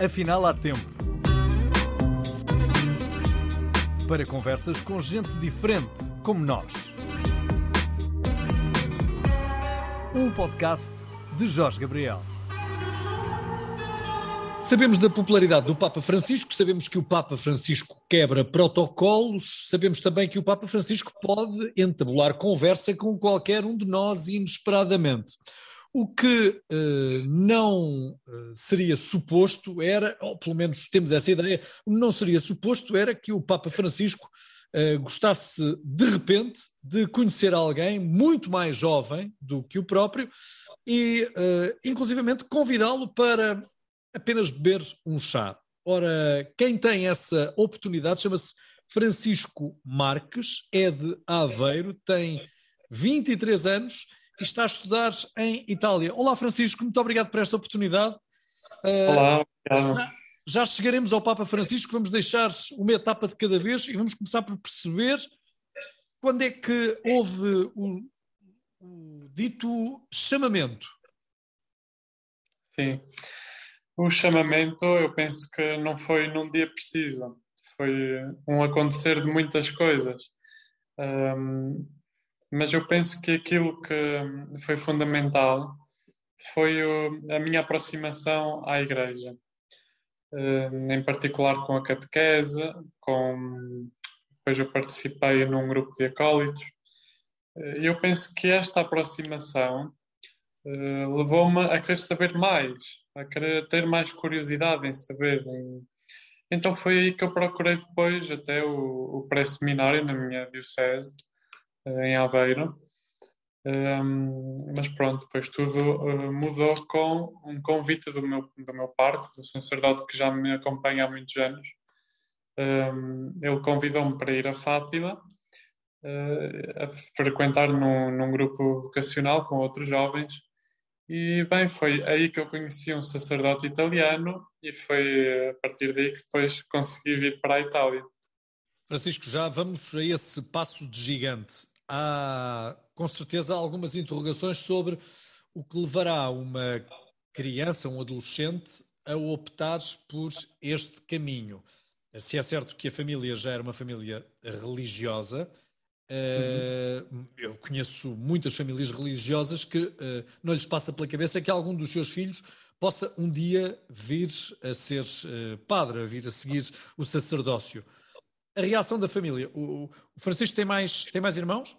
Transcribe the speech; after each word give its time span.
Afinal, 0.00 0.46
há 0.46 0.54
tempo. 0.54 0.78
Para 4.06 4.24
conversas 4.24 4.80
com 4.80 5.00
gente 5.00 5.28
diferente, 5.40 6.04
como 6.22 6.44
nós. 6.44 6.94
Um 10.14 10.30
podcast 10.30 10.92
de 11.36 11.48
Jorge 11.48 11.80
Gabriel. 11.80 12.22
Sabemos 14.62 14.98
da 14.98 15.10
popularidade 15.10 15.66
do 15.66 15.74
Papa 15.74 16.00
Francisco, 16.00 16.54
sabemos 16.54 16.86
que 16.86 16.98
o 16.98 17.02
Papa 17.02 17.36
Francisco 17.36 18.00
quebra 18.08 18.44
protocolos, 18.44 19.66
sabemos 19.68 20.00
também 20.00 20.28
que 20.28 20.38
o 20.38 20.42
Papa 20.44 20.68
Francisco 20.68 21.12
pode 21.20 21.72
entabular 21.76 22.34
conversa 22.34 22.94
com 22.94 23.18
qualquer 23.18 23.64
um 23.64 23.76
de 23.76 23.84
nós 23.84 24.28
inesperadamente. 24.28 25.32
O 25.92 26.06
que 26.06 26.62
uh, 26.70 27.24
não 27.26 28.10
uh, 28.10 28.54
seria 28.54 28.96
suposto 28.96 29.80
era, 29.80 30.16
ou 30.20 30.38
pelo 30.38 30.54
menos 30.54 30.88
temos 30.88 31.12
essa 31.12 31.30
ideia, 31.30 31.62
não 31.86 32.10
seria 32.10 32.38
suposto 32.38 32.96
era 32.96 33.14
que 33.14 33.32
o 33.32 33.40
Papa 33.40 33.70
Francisco 33.70 34.28
uh, 34.76 35.00
gostasse 35.00 35.76
de 35.82 36.04
repente 36.04 36.60
de 36.82 37.06
conhecer 37.06 37.54
alguém 37.54 37.98
muito 37.98 38.50
mais 38.50 38.76
jovem 38.76 39.32
do 39.40 39.62
que 39.62 39.78
o 39.78 39.84
próprio 39.84 40.30
e, 40.86 41.28
inclusivamente, 41.84 42.44
convidá-lo 42.44 43.12
para 43.12 43.62
apenas 44.14 44.50
beber 44.50 44.82
um 45.04 45.20
chá. 45.20 45.54
Ora, 45.84 46.50
quem 46.56 46.78
tem 46.78 47.06
essa 47.06 47.52
oportunidade 47.58 48.22
chama-se 48.22 48.54
Francisco 48.88 49.78
Marques, 49.84 50.66
é 50.72 50.90
de 50.90 51.14
Aveiro, 51.26 51.92
tem 52.06 52.40
23 52.90 53.66
anos 53.66 54.06
e 54.40 54.42
está 54.42 54.62
a 54.62 54.66
estudar 54.66 55.12
em 55.36 55.64
Itália. 55.68 56.14
Olá, 56.14 56.36
Francisco, 56.36 56.84
muito 56.84 57.00
obrigado 57.00 57.30
por 57.30 57.40
esta 57.40 57.56
oportunidade. 57.56 58.14
Uh, 58.84 59.10
Olá, 59.10 59.44
obrigado. 59.68 60.18
Já 60.46 60.64
chegaremos 60.64 61.12
ao 61.12 61.20
Papa 61.20 61.44
Francisco, 61.44 61.92
vamos 61.92 62.10
deixar 62.10 62.50
uma 62.72 62.92
etapa 62.92 63.28
de 63.28 63.36
cada 63.36 63.58
vez 63.58 63.86
e 63.86 63.92
vamos 63.94 64.14
começar 64.14 64.40
por 64.42 64.56
perceber 64.56 65.18
quando 66.20 66.42
é 66.42 66.50
que 66.50 66.98
houve 67.04 67.70
o, 67.74 68.02
o 68.80 69.28
dito 69.34 70.06
chamamento. 70.12 70.88
Sim, 72.70 73.00
o 73.96 74.10
chamamento 74.10 74.84
eu 74.84 75.12
penso 75.12 75.50
que 75.52 75.76
não 75.78 75.98
foi 75.98 76.28
num 76.28 76.48
dia 76.48 76.66
preciso, 76.72 77.36
foi 77.76 77.92
um 78.46 78.62
acontecer 78.62 79.22
de 79.22 79.30
muitas 79.30 79.70
coisas. 79.70 80.30
Um, 80.98 81.86
mas 82.50 82.72
eu 82.72 82.86
penso 82.86 83.20
que 83.20 83.32
aquilo 83.32 83.80
que 83.82 84.58
foi 84.60 84.76
fundamental 84.76 85.76
foi 86.54 86.80
a 87.30 87.38
minha 87.38 87.60
aproximação 87.60 88.66
à 88.66 88.80
Igreja, 88.80 89.36
hum, 90.32 90.90
em 90.90 91.02
particular 91.04 91.66
com 91.66 91.76
a 91.76 91.82
catequese, 91.82 92.62
com 93.00 93.88
depois 94.38 94.58
eu 94.58 94.72
participei 94.72 95.44
num 95.44 95.68
grupo 95.68 95.92
de 95.94 96.06
acólitos. 96.06 96.62
Eu 97.76 98.00
penso 98.00 98.32
que 98.34 98.48
esta 98.50 98.80
aproximação 98.80 99.92
hum, 100.64 101.16
levou-me 101.16 101.64
a 101.64 101.80
querer 101.80 101.98
saber 101.98 102.32
mais, 102.32 102.72
a 103.14 103.24
querer 103.24 103.68
ter 103.68 103.86
mais 103.86 104.12
curiosidade 104.12 104.86
em 104.86 104.94
saber. 104.94 105.44
Então 106.50 106.74
foi 106.74 106.98
aí 106.98 107.12
que 107.12 107.24
eu 107.24 107.34
procurei 107.34 107.76
depois 107.76 108.30
até 108.30 108.64
o, 108.64 109.18
o 109.18 109.28
pré-seminário 109.28 110.02
na 110.02 110.14
minha 110.14 110.46
diocese 110.46 111.14
em 112.04 112.16
Aveiro. 112.16 112.78
Um, 113.68 114.72
mas 114.74 114.88
pronto, 114.88 115.24
depois 115.24 115.50
tudo 115.50 115.78
uh, 115.78 116.32
mudou 116.32 116.74
com 116.86 117.34
um 117.44 117.60
convite 117.60 118.10
do 118.10 118.22
meu, 118.22 118.50
do 118.56 118.72
meu 118.72 118.88
parque, 118.88 119.28
do 119.36 119.44
sacerdote 119.44 120.06
que 120.06 120.16
já 120.16 120.30
me 120.30 120.54
acompanha 120.54 121.04
há 121.04 121.10
muitos 121.10 121.36
anos. 121.36 121.68
Um, 122.58 123.38
ele 123.42 123.60
convidou-me 123.60 124.16
para 124.16 124.32
ir 124.32 124.48
a 124.48 124.54
Fátima, 124.54 125.20
uh, 126.02 126.82
a 126.82 126.88
frequentar 127.14 127.68
num, 127.68 128.10
num 128.10 128.30
grupo 128.30 128.80
vocacional 128.80 129.46
com 129.46 129.56
outros 129.56 129.86
jovens. 129.86 130.34
E 131.06 131.44
bem, 131.44 131.68
foi 131.68 132.02
aí 132.04 132.30
que 132.30 132.40
eu 132.40 132.48
conheci 132.48 132.94
um 132.94 133.02
sacerdote 133.02 133.66
italiano 133.66 134.46
e 134.62 134.72
foi 134.72 135.50
a 135.50 135.54
partir 135.60 135.92
daí 135.94 136.12
que 136.12 136.22
depois 136.22 136.62
consegui 136.70 137.16
vir 137.16 137.40
para 137.40 137.56
a 137.56 137.60
Itália. 137.60 138.02
Francisco, 138.88 139.28
já 139.28 139.46
vamos 139.48 139.94
a 139.94 140.02
esse 140.02 140.40
passo 140.40 140.86
de 140.86 140.98
gigante 140.98 141.67
há 141.88 142.76
com 142.94 143.08
certeza 143.08 143.54
algumas 143.54 143.94
interrogações 143.94 144.58
sobre 144.58 144.98
o 145.54 145.64
que 145.64 145.78
levará 145.78 146.28
uma 146.30 146.84
criança, 147.32 147.88
um 147.88 148.00
adolescente, 148.00 148.84
a 149.04 149.16
optar 149.16 149.80
por 150.06 150.30
este 150.60 151.00
caminho. 151.02 151.62
Se 152.18 152.36
é 152.36 152.42
certo 152.42 152.76
que 152.76 152.88
a 152.88 152.92
família 152.92 153.34
já 153.34 153.52
era 153.52 153.62
uma 153.62 153.72
família 153.72 154.26
religiosa, 154.42 155.50
uhum. 156.10 157.26
eu 157.36 157.54
conheço 157.56 158.08
muitas 158.08 158.54
famílias 158.54 158.90
religiosas 158.90 159.64
que 159.64 159.92
eh, 160.00 160.24
não 160.42 160.54
lhes 160.54 160.66
passa 160.66 160.92
pela 160.92 161.06
cabeça 161.06 161.40
que 161.40 161.50
algum 161.50 161.74
dos 161.74 161.90
seus 161.90 162.10
filhos 162.10 162.42
possa 162.80 163.12
um 163.16 163.30
dia 163.30 163.78
vir 163.88 164.30
a 164.62 164.72
ser 164.72 165.04
eh, 165.04 165.58
padre, 165.66 166.02
a 166.02 166.06
vir 166.06 166.26
a 166.26 166.30
seguir 166.30 166.68
o 166.96 167.04
sacerdócio 167.04 167.84
a 168.58 168.62
reação 168.62 168.98
da 168.98 169.08
família. 169.08 169.48
O, 169.54 169.88
Francisco 170.18 170.56
tem 170.56 170.64
mais, 170.64 171.04
tem 171.04 171.20
mais 171.20 171.36
irmãos? 171.36 171.76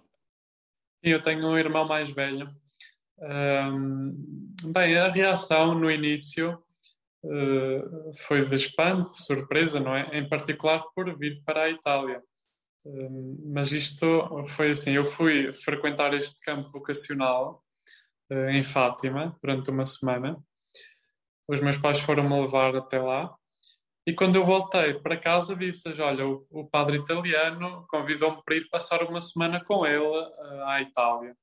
Sim, 1.04 1.12
eu 1.12 1.22
tenho 1.22 1.46
um 1.46 1.58
irmão 1.58 1.86
mais 1.86 2.10
velho. 2.10 2.50
Bem, 4.64 4.98
a 4.98 5.10
reação 5.10 5.76
no 5.76 5.92
início 5.92 6.58
uh, 7.24 8.14
foi 8.20 8.46
de 8.46 8.56
espanto, 8.56 9.12
de 9.14 9.24
surpresa, 9.24 9.80
não 9.80 9.96
é? 9.96 10.18
Em 10.18 10.28
particular 10.28 10.84
por 10.96 11.18
vir 11.18 11.42
para 11.44 11.64
a 11.64 11.70
Itália. 11.70 12.24
Um, 12.86 13.52
mas 13.54 13.72
isto 13.72 14.46
foi 14.50 14.72
assim: 14.72 14.94
eu 14.94 15.06
fui 15.06 15.52
frequentar 15.52 16.14
este 16.14 16.40
campo 16.42 16.70
vocacional 16.70 17.64
uh, 18.32 18.50
em 18.50 18.64
Fátima 18.64 19.38
durante 19.42 19.70
uma 19.70 19.86
semana. 19.86 20.38
Os 21.48 21.62
meus 21.62 21.78
pais 21.78 22.00
foram-me 22.00 22.42
levar 22.42 22.76
até 22.76 23.00
lá 23.00 23.36
e 24.10 24.14
quando 24.14 24.38
eu 24.38 24.44
voltei 24.44 24.96
para 24.96 25.16
casa, 25.16 25.56
disse 25.56 25.88
olha, 26.02 26.26
o, 26.28 26.44
o 26.50 26.68
padre 26.68 26.98
italiano 26.98 27.86
convidou-me 27.88 28.42
para 28.44 28.56
ir 28.56 28.68
passar 28.68 29.04
uma 29.04 29.22
semana 29.22 29.64
com 29.64 29.86
ele 29.86 30.00
uh, 30.00 30.64
à 30.66 30.82
Itália. 30.82 31.36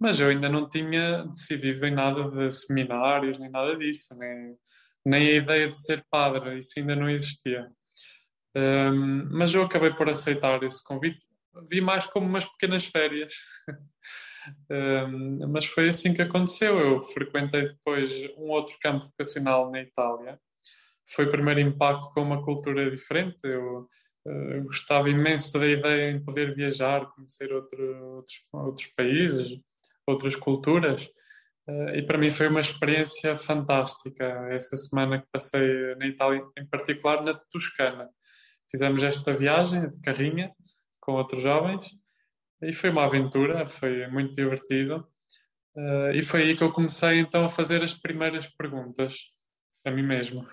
Mas 0.00 0.18
eu 0.18 0.30
ainda 0.30 0.48
não 0.48 0.66
tinha 0.66 1.26
decidido 1.26 1.86
em 1.86 1.90
nada 1.90 2.30
de 2.30 2.50
seminários, 2.52 3.38
nem 3.38 3.50
nada 3.50 3.76
disso, 3.76 4.16
nem, 4.16 4.56
nem 5.04 5.28
a 5.28 5.34
ideia 5.34 5.68
de 5.68 5.78
ser 5.78 6.02
padre, 6.10 6.58
isso 6.58 6.72
ainda 6.78 6.96
não 6.96 7.10
existia. 7.10 7.70
Um, 8.56 9.28
mas 9.36 9.52
eu 9.52 9.62
acabei 9.62 9.92
por 9.92 10.08
aceitar 10.08 10.62
esse 10.62 10.82
convite, 10.82 11.20
vi 11.68 11.82
mais 11.82 12.06
como 12.06 12.24
umas 12.24 12.46
pequenas 12.46 12.86
férias. 12.86 13.34
um, 14.70 15.46
mas 15.52 15.66
foi 15.66 15.90
assim 15.90 16.14
que 16.14 16.22
aconteceu. 16.22 16.78
Eu 16.78 17.04
frequentei 17.04 17.68
depois 17.68 18.10
um 18.38 18.48
outro 18.48 18.74
campo 18.80 19.04
vocacional 19.04 19.70
na 19.70 19.82
Itália, 19.82 20.40
foi 21.10 21.26
o 21.26 21.30
primeiro 21.30 21.60
impacto 21.60 22.12
com 22.12 22.22
uma 22.22 22.42
cultura 22.42 22.90
diferente. 22.90 23.38
Eu 23.44 23.88
uh, 24.26 24.64
gostava 24.64 25.10
imenso 25.10 25.58
da 25.58 25.66
ideia 25.66 26.10
em 26.10 26.24
poder 26.24 26.54
viajar, 26.54 27.06
conhecer 27.06 27.52
outro, 27.52 27.82
outros, 28.14 28.44
outros 28.52 28.86
países, 28.88 29.60
outras 30.06 30.36
culturas. 30.36 31.04
Uh, 31.68 31.90
e 31.96 32.02
para 32.02 32.18
mim 32.18 32.30
foi 32.30 32.48
uma 32.48 32.60
experiência 32.60 33.36
fantástica 33.36 34.24
essa 34.50 34.76
semana 34.76 35.20
que 35.20 35.26
passei 35.32 35.94
na 35.96 36.06
Itália, 36.06 36.44
em 36.56 36.66
particular 36.66 37.22
na 37.22 37.34
Toscana. 37.50 38.08
Fizemos 38.70 39.02
esta 39.02 39.32
viagem 39.32 39.88
de 39.88 40.00
carrinha 40.00 40.52
com 41.00 41.12
outros 41.12 41.42
jovens 41.42 41.90
e 42.62 42.72
foi 42.72 42.90
uma 42.90 43.04
aventura, 43.04 43.66
foi 43.66 44.06
muito 44.08 44.34
divertido. 44.34 45.06
Uh, 45.74 46.12
e 46.14 46.22
foi 46.22 46.42
aí 46.42 46.56
que 46.56 46.62
eu 46.62 46.72
comecei 46.72 47.18
então 47.18 47.44
a 47.44 47.50
fazer 47.50 47.82
as 47.82 47.94
primeiras 47.94 48.46
perguntas 48.46 49.14
a 49.84 49.90
mim 49.90 50.02
mesmo. 50.02 50.46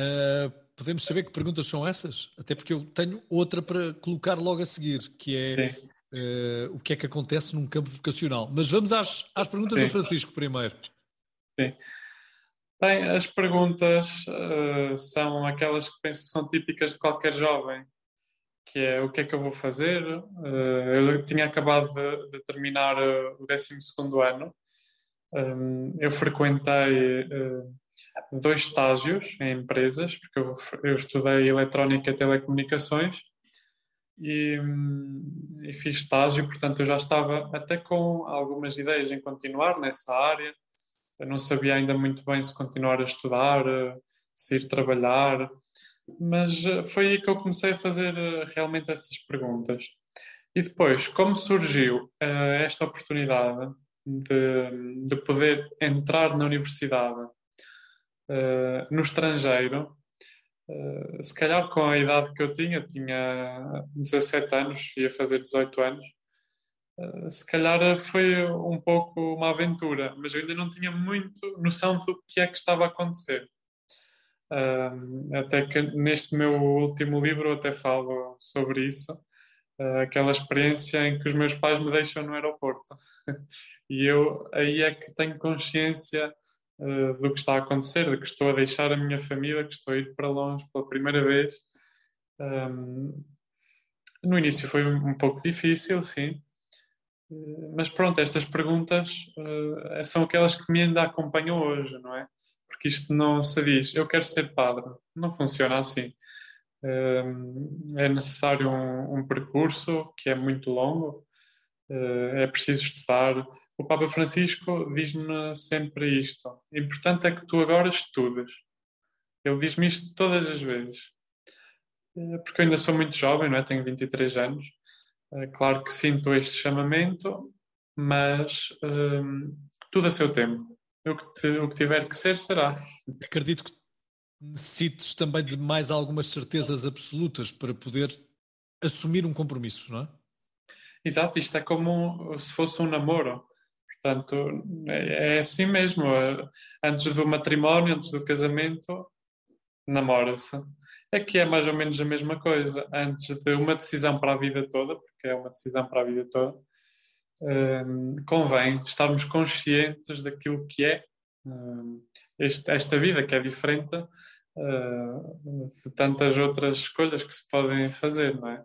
Uh, 0.00 0.50
podemos 0.74 1.04
saber 1.04 1.24
que 1.24 1.30
perguntas 1.30 1.66
são 1.66 1.86
essas? 1.86 2.32
Até 2.38 2.54
porque 2.54 2.72
eu 2.72 2.86
tenho 2.86 3.22
outra 3.28 3.60
para 3.60 3.92
colocar 3.94 4.38
logo 4.38 4.62
a 4.62 4.64
seguir, 4.64 5.10
que 5.18 5.36
é 5.36 5.76
uh, 6.14 6.74
o 6.74 6.80
que 6.80 6.94
é 6.94 6.96
que 6.96 7.04
acontece 7.04 7.54
num 7.54 7.66
campo 7.66 7.90
vocacional. 7.90 8.50
Mas 8.50 8.70
vamos 8.70 8.92
às, 8.92 9.30
às 9.34 9.46
perguntas 9.46 9.78
Sim. 9.78 9.84
do 9.84 9.90
Francisco 9.90 10.32
primeiro. 10.32 10.74
Sim. 11.58 11.74
Bem, 12.80 13.10
as 13.10 13.26
perguntas 13.26 14.24
uh, 14.26 14.96
são 14.96 15.46
aquelas 15.46 15.86
que 15.86 16.00
penso 16.00 16.20
que 16.22 16.28
são 16.28 16.48
típicas 16.48 16.92
de 16.92 16.98
qualquer 16.98 17.34
jovem, 17.34 17.84
que 18.64 18.78
é 18.78 19.02
o 19.02 19.12
que 19.12 19.20
é 19.20 19.24
que 19.24 19.34
eu 19.34 19.42
vou 19.42 19.52
fazer? 19.52 20.02
eu 20.02 21.24
tinha 21.26 21.44
acabado 21.44 21.92
de, 21.92 22.30
de 22.30 22.44
terminar 22.44 22.96
o 22.96 23.46
12 23.46 23.78
ano, 24.24 24.54
um, 25.32 25.96
eu 26.00 26.10
frequentei 26.10 27.26
dois 28.32 28.60
estágios 28.60 29.36
em 29.40 29.52
empresas, 29.52 30.16
porque 30.16 30.38
eu, 30.38 30.56
eu 30.84 30.96
estudei 30.96 31.48
eletrónica 31.48 32.10
e 32.10 32.16
telecomunicações 32.16 33.22
e, 34.18 34.58
hum, 34.60 35.60
e, 35.62 35.72
fiz 35.72 35.96
estágio, 35.96 36.46
portanto 36.46 36.80
eu 36.80 36.86
já 36.86 36.96
estava 36.96 37.50
até 37.56 37.76
com 37.76 38.26
algumas 38.26 38.76
ideias 38.76 39.10
em 39.10 39.20
continuar 39.20 39.78
nessa 39.80 40.14
área. 40.14 40.54
Eu 41.18 41.26
não 41.26 41.38
sabia 41.38 41.74
ainda 41.74 41.96
muito 41.96 42.24
bem 42.24 42.42
se 42.42 42.54
continuar 42.54 43.00
a 43.00 43.04
estudar, 43.04 43.64
se 44.34 44.56
ir 44.56 44.68
trabalhar, 44.68 45.50
mas 46.18 46.64
uh, 46.64 46.84
foi 46.84 47.08
aí 47.08 47.20
que 47.20 47.28
eu 47.28 47.36
comecei 47.36 47.72
a 47.72 47.76
fazer 47.76 48.14
uh, 48.14 48.46
realmente 48.54 48.90
essas 48.90 49.18
perguntas. 49.26 49.84
E 50.54 50.62
depois, 50.62 51.06
como 51.06 51.36
surgiu 51.36 52.10
esta 52.18 52.84
oportunidade 52.84 53.72
de, 54.04 55.06
de 55.06 55.16
poder 55.16 55.68
entrar 55.80 56.36
na 56.36 56.44
universidade 56.44 57.20
no 58.90 59.00
estrangeiro, 59.00 59.96
Uh, 60.70 61.22
se 61.22 61.34
calhar 61.34 61.68
com 61.70 61.82
a 61.84 61.98
idade 61.98 62.32
que 62.32 62.42
eu 62.42 62.54
tinha, 62.54 62.86
tinha 62.86 63.84
17 63.96 64.54
anos, 64.54 64.92
ia 64.96 65.10
fazer 65.10 65.40
18 65.40 65.80
anos, 65.80 66.06
uh, 66.98 67.30
se 67.30 67.44
calhar 67.44 67.96
foi 67.98 68.44
um 68.44 68.80
pouco 68.80 69.20
uma 69.34 69.50
aventura, 69.50 70.14
mas 70.16 70.32
eu 70.32 70.40
ainda 70.40 70.54
não 70.54 70.70
tinha 70.70 70.92
muito 70.92 71.58
noção 71.58 71.98
do 71.98 72.22
que 72.28 72.40
é 72.40 72.46
que 72.46 72.56
estava 72.56 72.84
a 72.84 72.88
acontecer. 72.88 73.48
Até 75.32 75.64
que 75.64 75.80
neste 75.80 76.36
meu 76.36 76.60
último 76.60 77.20
livro 77.24 77.52
até 77.52 77.70
falo 77.70 78.36
sobre 78.40 78.84
isso, 78.84 79.16
aquela 80.02 80.32
experiência 80.32 81.06
em 81.06 81.20
que 81.20 81.28
os 81.28 81.34
meus 81.34 81.54
pais 81.54 81.78
me 81.78 81.88
deixam 81.92 82.24
no 82.24 82.34
aeroporto. 82.34 82.96
e 83.88 84.04
eu 84.04 84.48
aí 84.52 84.82
é 84.82 84.92
que 84.92 85.14
tenho 85.14 85.38
consciência 85.38 86.34
uh, 86.80 87.14
do 87.20 87.32
que 87.32 87.38
está 87.38 87.54
a 87.54 87.58
acontecer, 87.58 88.10
de 88.10 88.16
que 88.16 88.26
estou 88.26 88.50
a 88.50 88.54
deixar 88.54 88.92
a 88.92 88.96
minha 88.96 89.18
família, 89.18 89.64
que 89.64 89.74
estou 89.74 89.94
a 89.94 89.98
ir 89.98 90.14
para 90.14 90.28
longe 90.28 90.64
pela 90.72 90.88
primeira 90.88 91.22
vez. 91.22 91.54
Um, 92.40 93.22
no 94.24 94.38
início 94.38 94.68
foi 94.68 94.84
um 94.84 95.14
pouco 95.16 95.40
difícil, 95.42 96.02
sim, 96.02 96.42
uh, 97.30 97.74
mas 97.76 97.88
pronto, 97.88 98.20
estas 98.20 98.44
perguntas 98.44 99.26
uh, 99.36 100.04
são 100.04 100.24
aquelas 100.24 100.56
que 100.56 100.72
me 100.72 100.82
ainda 100.82 101.02
acompanham 101.02 101.60
hoje, 101.60 101.98
não 101.98 102.14
é? 102.16 102.26
Porque 102.68 102.88
isto 102.88 103.12
não 103.12 103.42
se 103.42 103.62
diz, 103.62 103.94
eu 103.94 104.06
quero 104.06 104.24
ser 104.24 104.54
padre, 104.54 104.84
não 105.14 105.36
funciona 105.36 105.78
assim. 105.78 106.14
é 107.96 108.08
necessário 108.08 108.70
um, 108.70 109.18
um 109.18 109.26
percurso 109.26 110.14
que 110.16 110.30
é 110.30 110.34
muito 110.34 110.70
longo, 110.70 111.26
é 111.92 112.46
preciso 112.46 112.84
estudar, 112.84 113.36
o 113.76 113.84
Papa 113.84 114.08
Francisco 114.08 114.92
diz-me 114.94 115.56
sempre 115.56 116.20
isto: 116.20 116.48
o 116.48 116.78
importante 116.78 117.26
é 117.26 117.34
que 117.34 117.46
tu 117.46 117.60
agora 117.60 117.88
estudes. 117.88 118.52
Ele 119.44 119.58
diz-me 119.58 119.86
isto 119.86 120.14
todas 120.14 120.46
as 120.46 120.60
vezes. 120.60 120.98
Eh, 122.16 122.38
porque 122.38 122.60
eu 122.60 122.64
ainda 122.64 122.76
sou 122.76 122.94
muito 122.94 123.16
jovem, 123.16 123.50
não 123.50 123.56
é? 123.56 123.62
Tenho 123.62 123.82
23 123.82 124.36
anos. 124.36 124.66
É 125.32 125.46
claro 125.46 125.82
que 125.82 125.92
sinto 125.92 126.34
este 126.34 126.58
chamamento, 126.58 127.52
mas 127.96 128.68
hum, 128.82 129.56
tudo 129.90 130.08
a 130.08 130.10
seu 130.10 130.32
tempo. 130.32 130.78
O 131.06 131.16
que, 131.16 131.40
te, 131.40 131.48
o 131.58 131.68
que 131.68 131.74
tiver 131.74 132.06
que 132.06 132.16
ser, 132.16 132.36
será. 132.36 132.74
Acredito 133.22 133.64
que 133.64 133.72
necessites 134.40 135.14
também 135.14 135.44
de 135.44 135.56
mais 135.56 135.90
algumas 135.90 136.26
certezas 136.26 136.84
absolutas 136.84 137.50
para 137.50 137.72
poder 137.72 138.10
assumir 138.82 139.24
um 139.24 139.32
compromisso, 139.32 139.90
não 139.92 140.02
é? 140.02 140.19
Exato, 141.04 141.38
isto 141.38 141.56
é 141.56 141.60
como 141.60 142.38
se 142.38 142.52
fosse 142.52 142.80
um 142.82 142.88
namoro. 142.88 143.44
Portanto, 144.02 144.62
é, 144.88 145.36
é 145.36 145.38
assim 145.38 145.66
mesmo. 145.66 146.04
Antes 146.82 147.12
do 147.14 147.26
matrimónio, 147.26 147.94
antes 147.94 148.10
do 148.10 148.24
casamento, 148.24 149.06
namora-se. 149.86 150.60
Aqui 151.12 151.38
é 151.38 151.44
mais 151.44 151.66
ou 151.66 151.74
menos 151.74 152.00
a 152.00 152.04
mesma 152.04 152.38
coisa. 152.38 152.86
Antes 152.92 153.26
de 153.26 153.54
uma 153.54 153.74
decisão 153.74 154.18
para 154.18 154.34
a 154.34 154.38
vida 154.38 154.68
toda, 154.70 154.96
porque 154.96 155.28
é 155.28 155.34
uma 155.34 155.48
decisão 155.48 155.86
para 155.86 156.02
a 156.02 156.04
vida 156.04 156.26
toda, 156.30 156.56
um, 157.42 158.16
convém 158.26 158.80
estarmos 158.82 159.24
conscientes 159.24 160.22
daquilo 160.22 160.66
que 160.68 160.84
é 160.84 161.04
um, 161.44 162.02
este, 162.38 162.70
esta 162.70 162.98
vida, 162.98 163.26
que 163.26 163.34
é 163.34 163.40
diferente 163.40 163.96
uh, 163.96 165.68
de 165.84 165.90
tantas 165.94 166.36
outras 166.38 166.78
escolhas 166.78 167.22
que 167.22 167.34
se 167.34 167.48
podem 167.48 167.90
fazer, 167.90 168.38
não 168.38 168.48
é? 168.48 168.64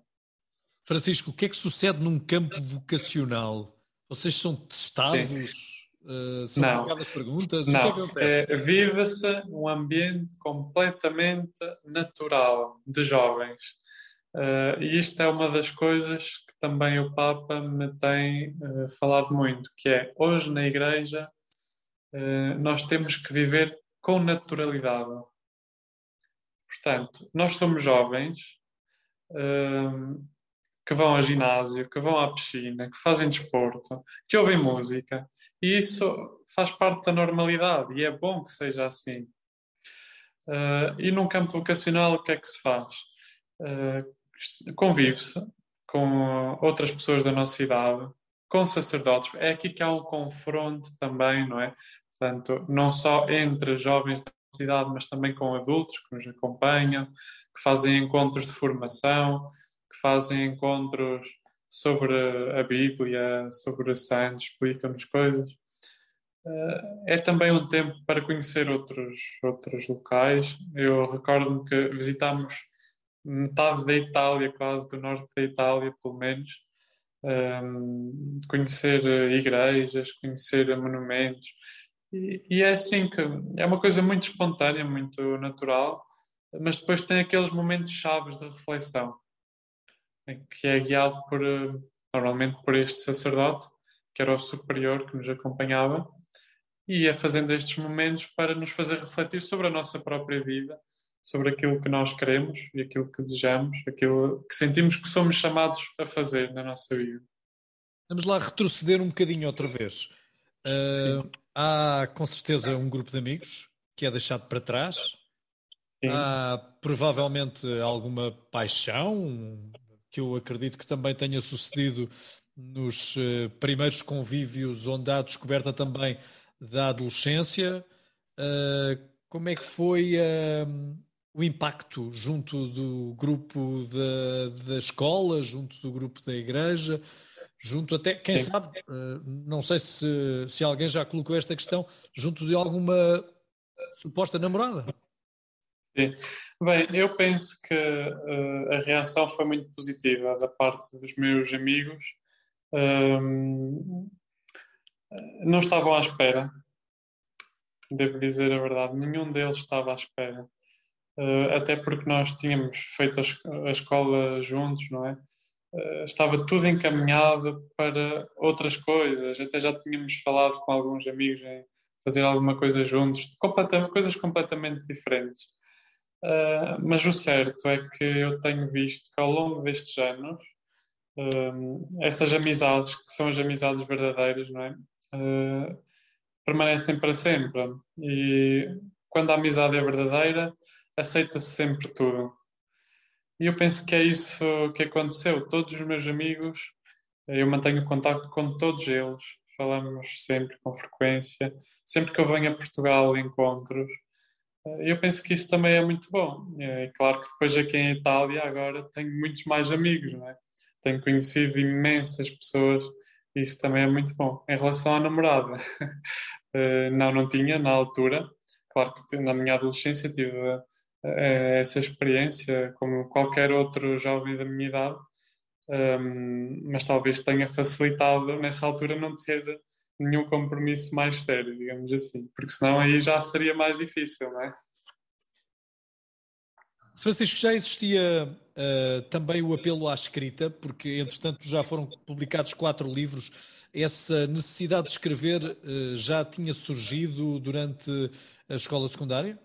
Francisco, 0.85 1.31
o 1.31 1.33
que 1.33 1.45
é 1.45 1.49
que 1.49 1.57
sucede 1.57 2.03
num 2.03 2.19
campo 2.19 2.61
vocacional? 2.61 3.75
Vocês 4.07 4.35
são 4.35 4.55
testados? 4.55 5.89
Uh, 6.03 6.45
são 6.45 6.61
não. 6.61 6.75
colocadas 6.75 7.09
perguntas? 7.09 7.65
Não. 7.65 7.79
O 7.79 7.81
que 7.81 7.87
é 7.87 7.93
que 7.93 7.99
acontece? 8.01 8.53
É, 8.53 8.57
Vive-se 8.57 9.27
um 9.49 9.67
ambiente 9.67 10.37
completamente 10.37 11.53
natural 11.83 12.79
de 12.85 13.03
jovens. 13.03 13.61
Uh, 14.35 14.79
e 14.81 14.99
isto 14.99 15.19
é 15.21 15.27
uma 15.27 15.49
das 15.49 15.71
coisas 15.71 16.37
que 16.45 16.53
também 16.59 16.99
o 16.99 17.11
Papa 17.15 17.61
me 17.61 17.91
tem 17.97 18.49
uh, 18.51 18.87
falado 18.99 19.33
muito, 19.33 19.71
que 19.77 19.89
é 19.89 20.13
hoje 20.15 20.51
na 20.51 20.67
Igreja 20.67 21.27
uh, 22.13 22.59
nós 22.59 22.83
temos 22.83 23.15
que 23.15 23.33
viver 23.33 23.75
com 24.01 24.19
naturalidade. 24.19 25.09
Portanto, 26.67 27.27
nós 27.33 27.55
somos 27.55 27.81
jovens, 27.81 28.39
que 30.85 30.93
vão 30.93 31.15
ao 31.15 31.21
ginásio, 31.21 31.89
que 31.89 31.99
vão 31.99 32.19
à 32.19 32.33
piscina, 32.33 32.89
que 32.89 32.97
fazem 32.97 33.27
desporto, 33.27 34.03
que 34.27 34.37
ouvem 34.37 34.57
música. 34.57 35.27
E 35.61 35.77
isso 35.77 36.43
faz 36.55 36.71
parte 36.71 37.05
da 37.05 37.11
normalidade 37.11 37.93
e 37.93 38.03
é 38.03 38.11
bom 38.11 38.43
que 38.43 38.51
seja 38.51 38.85
assim. 38.85 39.27
Uh, 40.47 40.93
e 40.99 41.11
num 41.11 41.27
campo 41.27 41.51
vocacional, 41.51 42.13
o 42.13 42.23
que 42.23 42.31
é 42.33 42.37
que 42.37 42.47
se 42.47 42.61
faz? 42.61 42.95
Uh, 43.59 44.15
Convive-se 44.75 45.39
com 45.87 46.57
outras 46.61 46.91
pessoas 46.91 47.23
da 47.23 47.31
nossa 47.31 47.63
idade, 47.63 48.09
com 48.49 48.65
sacerdotes. 48.65 49.33
É 49.35 49.51
aqui 49.51 49.69
que 49.69 49.81
há 49.81 49.91
um 49.91 50.03
confronto 50.03 50.89
também, 50.99 51.47
não 51.47 51.59
é? 51.59 51.73
Portanto, 52.09 52.65
não 52.67 52.91
só 52.91 53.29
entre 53.29 53.77
jovens 53.77 54.21
da 54.21 54.31
nossa 54.31 54.63
idade, 54.63 54.89
mas 54.93 55.05
também 55.07 55.33
com 55.33 55.55
adultos 55.55 55.97
que 55.99 56.15
nos 56.15 56.27
acompanham, 56.27 57.05
que 57.05 57.61
fazem 57.63 57.97
encontros 57.97 58.45
de 58.45 58.51
formação, 58.51 59.47
que 59.95 60.01
fazem 60.01 60.45
encontros 60.45 61.27
sobre 61.69 62.13
a 62.59 62.63
Bíblia, 62.63 63.49
sobre 63.51 63.95
santos, 63.95 64.43
explicam-nos 64.43 65.05
coisas. 65.05 65.51
Eh, 66.45 67.15
é 67.15 67.17
também 67.17 67.51
um 67.51 67.67
tempo 67.67 67.95
para 68.05 68.21
conhecer 68.21 68.69
outros, 68.69 69.19
outros 69.43 69.87
locais. 69.87 70.57
Eu 70.75 71.09
recordo-me 71.11 71.67
que 71.67 71.89
visitámos 71.89 72.55
metade 73.23 73.85
da 73.85 73.93
Itália, 73.93 74.53
quase 74.53 74.87
do 74.87 74.97
norte 74.99 75.27
da 75.35 75.43
Itália, 75.43 75.93
pelo 76.03 76.17
menos. 76.17 76.51
Um, 77.23 77.29
ehm, 77.31 78.39
conhecer 78.47 79.03
igrejas, 79.31 80.11
conhecer 80.13 80.77
monumentos. 80.77 81.47
E, 82.13 82.43
e, 82.49 82.63
é 82.63 82.71
assim 82.71 83.09
que 83.09 83.21
é 83.57 83.65
uma 83.65 83.81
coisa 83.81 84.01
muito 84.01 84.29
espontânea, 84.29 84.85
muito 84.85 85.37
natural, 85.39 86.05
mas 86.61 86.79
depois 86.79 87.05
tem 87.05 87.19
aqueles 87.19 87.49
momentos 87.49 87.91
chaves 87.91 88.37
de 88.37 88.45
reflexão 88.45 89.15
que 90.49 90.67
é 90.67 90.79
guiado 90.79 91.21
por, 91.29 91.43
eh, 91.43 91.73
normalmente 92.13 92.61
por 92.63 92.75
este 92.75 93.01
sacerdote, 93.01 93.67
que 94.13 94.21
era 94.21 94.33
o 94.33 94.39
superior 94.39 95.05
que 95.05 95.17
nos 95.17 95.27
acompanhava, 95.29 96.07
e 96.87 97.03
ia 97.03 97.13
fazendo 97.13 97.51
estes 97.53 97.77
momentos 97.77 98.25
para 98.25 98.55
nos 98.55 98.69
fazer 98.69 98.99
refletir 98.99 99.41
sobre 99.41 99.67
a 99.67 99.71
nossa 99.71 99.99
própria 99.99 100.43
vida, 100.43 100.79
sobre 101.21 101.49
aquilo 101.49 101.81
que 101.81 101.89
nós 101.89 102.13
queremos 102.13 102.59
e 102.73 102.81
aquilo 102.81 103.11
que 103.11 103.21
desejamos, 103.21 103.77
aquilo 103.87 104.45
que 104.47 104.55
sentimos 104.55 104.95
que 104.95 105.09
somos 105.09 105.35
chamados 105.35 105.81
a 105.99 106.05
fazer 106.05 106.53
na 106.53 106.63
nossa 106.63 106.95
vida. 106.95 107.23
Vamos 108.07 108.25
lá 108.25 108.37
retroceder 108.37 109.01
um 109.01 109.07
bocadinho 109.07 109.47
outra 109.47 109.67
vez. 109.67 110.09
Uh, 110.67 111.29
há 111.53 112.07
com 112.15 112.25
certeza 112.25 112.75
um 112.77 112.89
grupo 112.89 113.11
de 113.11 113.17
amigos 113.17 113.69
que 113.95 114.05
é 114.05 114.11
deixado 114.11 114.47
para 114.47 114.61
trás. 114.61 114.97
Sim. 116.03 116.11
Há 116.11 116.57
provavelmente 116.81 117.67
alguma 117.79 118.31
paixão, 118.51 119.71
que 120.15 120.21
eu 120.21 120.33
acredito 120.33 120.77
que 120.77 120.87
também 120.87 121.13
tenha 121.13 121.41
sucedido 121.41 122.09
nos 122.55 123.17
uh, 123.17 123.49
primeiros 123.59 124.01
convívios 124.01 124.87
onde 124.87 125.11
há 125.11 125.21
descoberta 125.21 125.73
também 125.73 126.17
da 126.57 126.87
adolescência. 126.87 127.85
Uh, 128.39 128.97
como 129.27 129.49
é 129.49 129.55
que 129.57 129.65
foi 129.65 130.13
uh, 130.15 130.97
o 131.33 131.43
impacto 131.43 132.13
junto 132.13 132.65
do 132.69 133.13
grupo 133.15 133.83
da, 133.89 134.71
da 134.71 134.77
escola, 134.77 135.43
junto 135.43 135.81
do 135.81 135.91
grupo 135.91 136.21
da 136.25 136.33
igreja, 136.33 137.01
junto 137.59 137.93
até, 137.93 138.15
quem 138.15 138.37
Sim. 138.37 138.51
sabe, 138.51 138.69
não 139.25 139.61
sei 139.61 139.79
se, 139.79 140.45
se 140.47 140.63
alguém 140.63 140.87
já 140.87 141.03
colocou 141.03 141.35
esta 141.35 141.57
questão, 141.57 141.85
junto 142.13 142.47
de 142.47 142.55
alguma 142.55 143.21
suposta 143.97 144.39
namorada? 144.39 144.85
Sim. 145.97 146.13
Bem, 146.61 146.87
eu 146.93 147.15
penso 147.15 147.57
que 147.63 147.73
uh, 147.73 148.73
a 148.73 148.79
reação 148.79 149.29
foi 149.29 149.45
muito 149.45 149.69
positiva 149.73 150.37
da 150.37 150.47
parte 150.47 150.97
dos 150.99 151.15
meus 151.15 151.53
amigos. 151.53 152.03
Um, 152.73 154.09
não 155.45 155.59
estavam 155.59 155.93
à 155.95 155.99
espera, 156.01 156.51
devo 157.89 158.19
dizer 158.19 158.51
a 158.51 158.61
verdade, 158.61 158.97
nenhum 158.97 159.31
deles 159.31 159.57
estava 159.57 159.91
à 159.91 159.95
espera. 159.95 160.45
Uh, 161.17 161.55
até 161.55 161.77
porque 161.77 162.09
nós 162.09 162.35
tínhamos 162.35 162.77
feito 162.97 163.21
a, 163.21 163.71
escola 163.71 164.41
juntos, 164.41 164.89
não 164.91 165.05
é? 165.05 165.17
Uh, 165.73 166.03
estava 166.03 166.45
tudo 166.45 166.67
encaminhado 166.67 167.69
para 167.77 168.27
outras 168.35 168.75
coisas, 168.75 169.39
até 169.39 169.61
já 169.61 169.73
tínhamos 169.73 170.21
falado 170.25 170.59
com 170.59 170.73
alguns 170.73 171.07
amigos 171.07 171.41
em 171.41 171.63
fazer 172.03 172.21
alguma 172.21 172.57
coisa 172.57 172.83
juntos, 172.83 173.37
coisas 173.93 174.15
completamente 174.17 174.85
diferentes. 174.87 175.45
Uh, 176.23 176.81
mas 176.81 177.05
o 177.05 177.13
certo 177.13 177.67
é 177.67 177.77
que 177.89 178.03
eu 178.03 178.39
tenho 178.39 178.67
visto 178.71 179.11
que 179.13 179.21
ao 179.21 179.29
longo 179.29 179.61
destes 179.61 179.97
anos, 179.97 180.43
uh, 181.17 181.99
essas 182.01 182.33
amizades, 182.33 182.95
que 182.95 183.13
são 183.13 183.27
as 183.27 183.37
amizades 183.37 183.85
verdadeiras, 183.85 184.49
não 184.49 184.61
é? 184.61 184.75
Uh, 185.13 185.77
permanecem 186.45 186.99
para 186.99 187.13
sempre. 187.13 187.61
E 187.99 188.67
quando 189.09 189.31
a 189.31 189.35
amizade 189.35 189.77
é 189.77 189.81
verdadeira, 189.81 190.53
aceita-se 190.97 191.51
sempre 191.51 191.87
tudo. 191.89 192.33
E 193.39 193.47
eu 193.47 193.55
penso 193.55 193.85
que 193.85 193.93
é 193.95 194.01
isso 194.01 194.43
que 194.73 194.83
aconteceu. 194.83 195.47
Todos 195.47 195.73
os 195.73 195.81
meus 195.81 196.07
amigos, 196.07 196.71
eu 197.27 197.45
mantenho 197.47 197.83
contato 197.85 198.29
com 198.29 198.57
todos 198.57 198.87
eles, 198.87 199.23
falamos 199.57 200.23
sempre 200.23 200.57
com 200.63 200.75
frequência. 200.75 201.53
Sempre 201.85 202.13
que 202.13 202.21
eu 202.21 202.25
venho 202.25 202.51
a 202.51 202.55
Portugal, 202.55 203.17
encontros. 203.17 203.91
Eu 204.79 204.99
penso 204.99 205.21
que 205.21 205.33
isso 205.33 205.49
também 205.49 205.75
é 205.75 205.85
muito 205.85 206.09
bom. 206.09 206.47
É 206.59 206.91
claro 206.95 207.21
que 207.21 207.29
depois 207.29 207.55
aqui 207.57 207.77
em 207.77 207.91
Itália 207.91 208.43
agora 208.43 208.83
tenho 208.91 209.11
muitos 209.19 209.43
mais 209.45 209.71
amigos, 209.71 210.13
não 210.13 210.27
é? 210.27 210.35
Tenho 210.81 211.01
conhecido 211.01 211.59
imensas 211.59 212.29
pessoas 212.31 212.83
e 213.35 213.41
isso 213.41 213.59
também 213.59 213.83
é 213.83 213.87
muito 213.87 214.15
bom. 214.15 214.43
Em 214.49 214.57
relação 214.57 214.95
à 214.95 214.99
namorada, 214.99 215.55
eh, 216.53 216.89
não, 216.89 217.11
não 217.11 217.29
tinha 217.29 217.59
na 217.59 217.69
altura. 217.69 218.27
Claro 218.71 218.93
que 219.09 219.17
na 219.17 219.33
minha 219.33 219.53
adolescência 219.55 220.09
tive 220.11 220.35
eh, 221.05 221.59
essa 221.59 221.79
experiência, 221.79 222.73
como 222.77 223.07
qualquer 223.09 223.51
outro 223.51 223.97
jovem 223.99 224.35
da 224.37 224.45
minha 224.45 224.69
idade, 224.69 224.97
um, 225.69 226.61
mas 226.71 226.83
talvez 226.85 227.23
tenha 227.23 227.47
facilitado 227.47 228.39
nessa 228.39 228.65
altura 228.65 228.95
não 228.99 229.15
ter 229.15 229.59
nenhum 229.99 230.27
compromisso 230.27 230.93
mais 230.93 231.23
sério, 231.23 231.57
digamos 231.57 231.91
assim, 231.93 232.27
porque 232.35 232.51
senão 232.51 232.79
aí 232.79 232.99
já 232.99 233.19
seria 233.21 233.53
mais 233.53 233.77
difícil, 233.77 234.31
não 234.31 234.41
é? 234.41 234.53
Francisco, 236.95 237.37
já 237.37 237.53
existia 237.53 238.27
uh, 238.55 239.01
também 239.09 239.41
o 239.41 239.53
apelo 239.53 239.87
à 239.87 239.93
escrita, 239.93 240.49
porque 240.49 240.99
entretanto 240.99 241.47
já 241.47 241.61
foram 241.61 241.85
publicados 242.05 242.53
quatro 242.53 242.91
livros. 242.91 243.31
Essa 243.73 244.25
necessidade 244.27 244.87
de 244.87 244.93
escrever 244.93 245.43
uh, 245.43 245.95
já 245.95 246.23
tinha 246.23 246.53
surgido 246.53 247.39
durante 247.39 247.91
a 248.47 248.55
escola 248.55 248.87
secundária? 248.87 249.37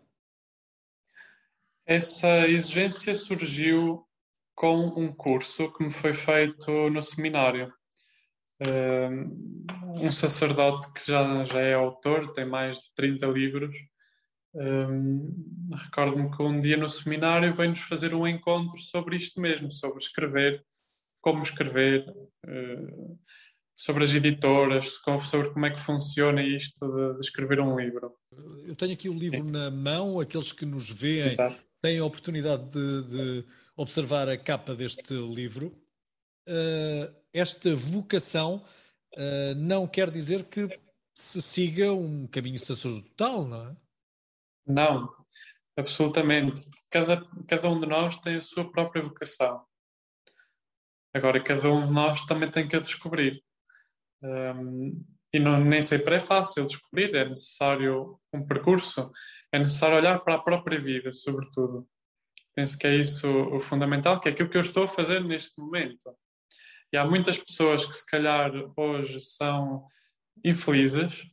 Essa 1.84 2.46
exigência 2.48 3.16
surgiu 3.16 4.06
com 4.54 4.86
um 4.96 5.12
curso 5.12 5.72
que 5.72 5.82
me 5.82 5.90
foi 5.90 6.14
feito 6.14 6.70
no 6.90 7.02
seminário. 7.02 7.72
Um 10.02 10.12
sacerdote 10.12 10.92
que 10.92 11.06
já, 11.06 11.44
já 11.44 11.60
é 11.60 11.74
autor, 11.74 12.32
tem 12.32 12.44
mais 12.44 12.78
de 12.78 12.94
30 12.94 13.26
livros. 13.26 13.74
Um, 14.54 15.70
Recordo-me 15.72 16.30
que 16.36 16.42
um 16.42 16.60
dia 16.60 16.76
no 16.76 16.88
seminário 16.88 17.54
veio-nos 17.54 17.80
fazer 17.80 18.14
um 18.14 18.26
encontro 18.26 18.78
sobre 18.78 19.16
isto 19.16 19.40
mesmo, 19.40 19.70
sobre 19.70 19.98
escrever, 19.98 20.64
como 21.20 21.42
escrever, 21.42 22.08
uh, 22.10 23.18
sobre 23.76 24.04
as 24.04 24.14
editoras, 24.14 25.00
sobre 25.30 25.50
como 25.50 25.66
é 25.66 25.70
que 25.70 25.80
funciona 25.80 26.42
isto 26.42 26.86
de, 26.86 27.14
de 27.14 27.20
escrever 27.20 27.60
um 27.60 27.78
livro. 27.78 28.14
Eu 28.66 28.74
tenho 28.76 28.92
aqui 28.92 29.08
o 29.08 29.14
livro 29.14 29.42
Sim. 29.42 29.50
na 29.50 29.70
mão, 29.70 30.20
aqueles 30.20 30.52
que 30.52 30.66
nos 30.66 30.90
veem 30.90 31.26
Exato. 31.26 31.64
têm 31.80 31.98
a 31.98 32.04
oportunidade 32.04 32.68
de, 32.68 33.02
de 33.04 33.44
observar 33.76 34.28
a 34.28 34.36
capa 34.36 34.74
deste 34.74 35.14
livro. 35.14 35.68
Uh, 36.48 37.19
esta 37.32 37.74
vocação 37.74 38.64
uh, 39.14 39.54
não 39.56 39.86
quer 39.86 40.10
dizer 40.10 40.44
que 40.44 40.68
se 41.14 41.42
siga 41.42 41.92
um 41.92 42.26
caminho 42.26 42.58
sacerdotal, 42.58 43.44
não 43.44 43.68
é? 43.68 43.76
Não, 44.66 45.14
absolutamente. 45.76 46.62
Cada, 46.90 47.24
cada 47.46 47.68
um 47.68 47.80
de 47.80 47.86
nós 47.86 48.18
tem 48.18 48.36
a 48.36 48.40
sua 48.40 48.70
própria 48.70 49.02
vocação. 49.02 49.64
Agora, 51.12 51.42
cada 51.42 51.70
um 51.70 51.86
de 51.86 51.92
nós 51.92 52.24
também 52.26 52.50
tem 52.50 52.68
que 52.68 52.76
a 52.76 52.80
descobrir. 52.80 53.42
Um, 54.22 55.04
e 55.32 55.38
não, 55.38 55.62
nem 55.62 55.82
sempre 55.82 56.16
é 56.16 56.20
fácil 56.20 56.66
descobrir, 56.66 57.14
é 57.14 57.28
necessário 57.28 58.18
um 58.32 58.44
percurso, 58.44 59.10
é 59.52 59.58
necessário 59.58 59.96
olhar 59.96 60.20
para 60.20 60.34
a 60.34 60.42
própria 60.42 60.80
vida, 60.80 61.12
sobretudo. 61.12 61.88
Penso 62.54 62.76
que 62.76 62.86
é 62.86 62.96
isso 62.96 63.28
o 63.28 63.60
fundamental, 63.60 64.20
que 64.20 64.28
é 64.28 64.32
aquilo 64.32 64.48
que 64.48 64.56
eu 64.56 64.62
estou 64.62 64.84
a 64.84 64.88
fazer 64.88 65.22
neste 65.22 65.58
momento. 65.60 66.16
E 66.92 66.96
há 66.96 67.04
muitas 67.04 67.38
pessoas 67.38 67.86
que, 67.86 67.96
se 67.96 68.06
calhar, 68.06 68.50
hoje 68.76 69.20
são 69.20 69.86
infelizes 70.44 71.24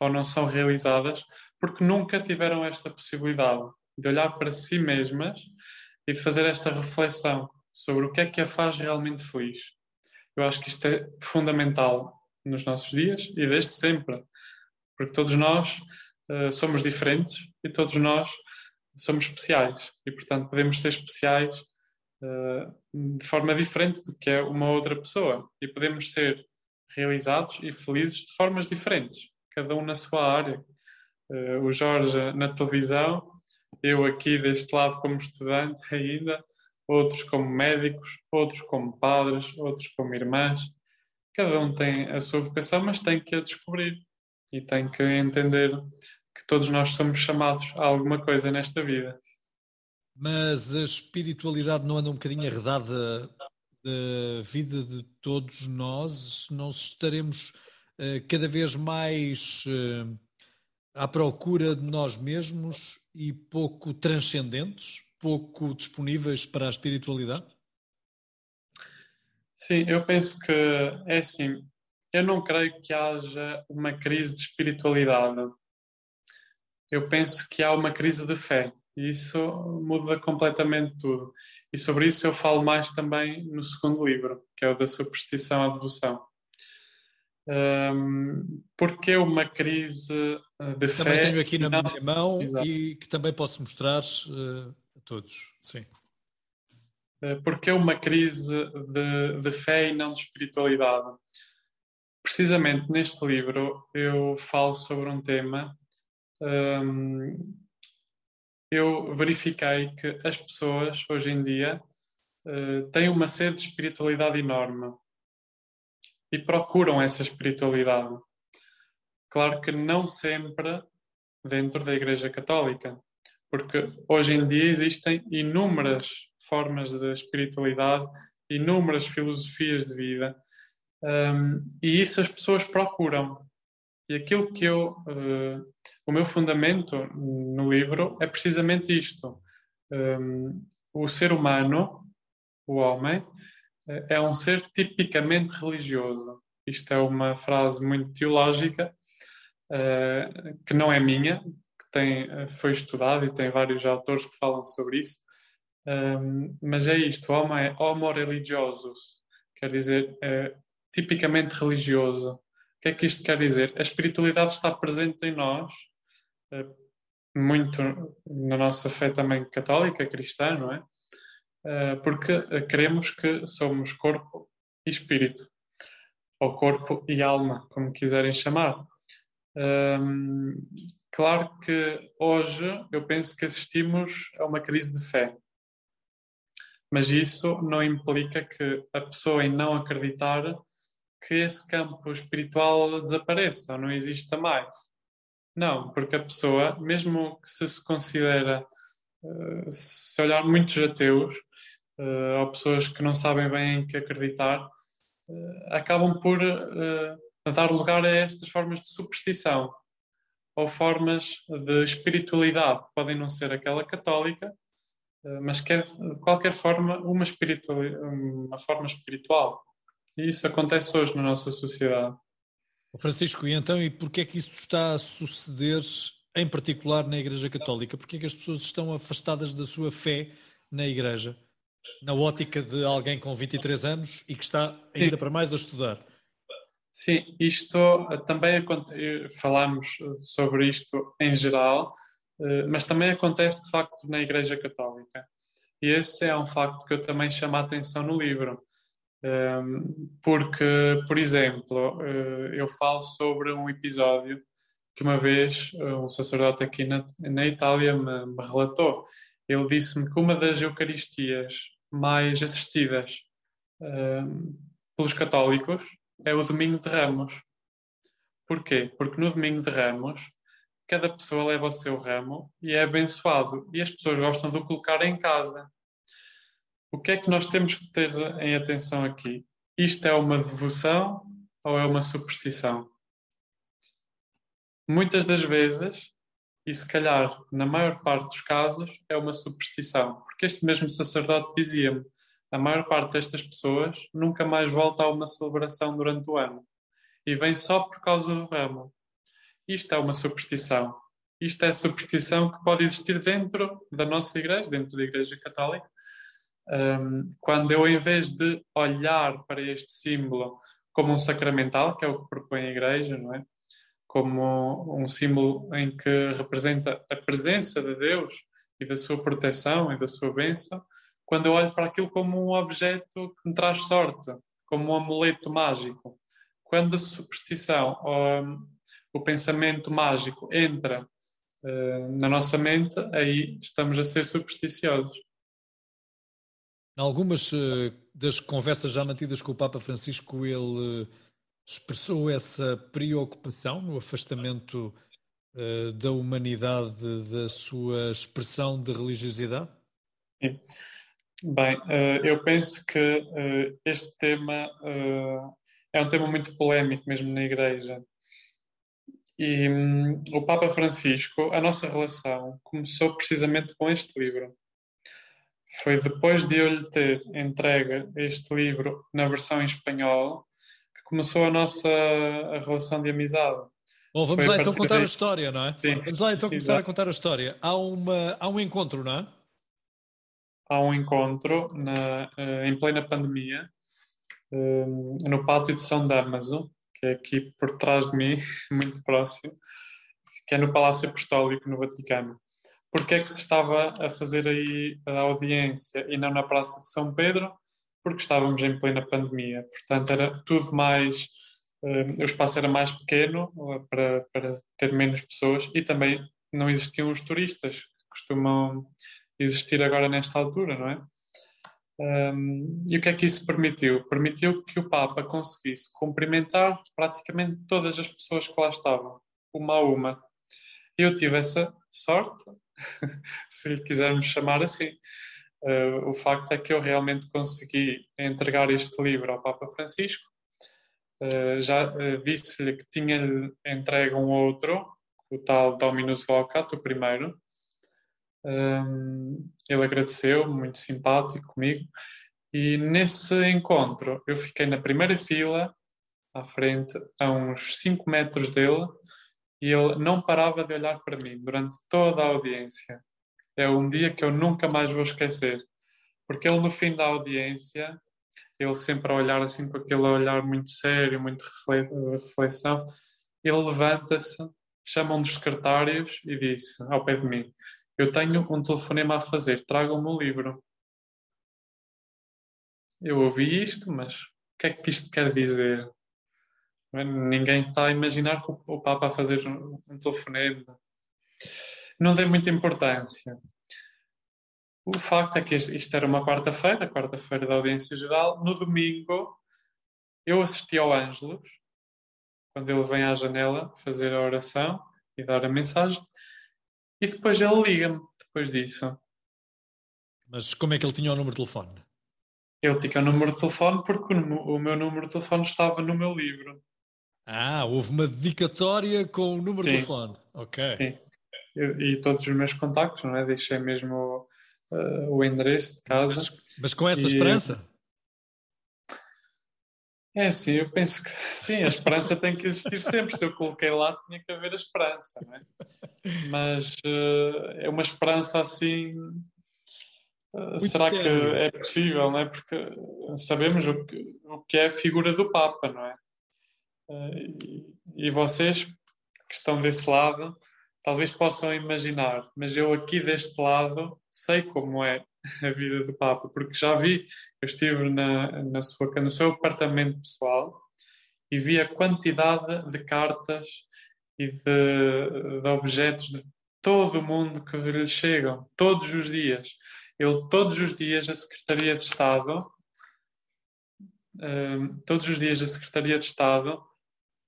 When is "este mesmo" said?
290.46-290.90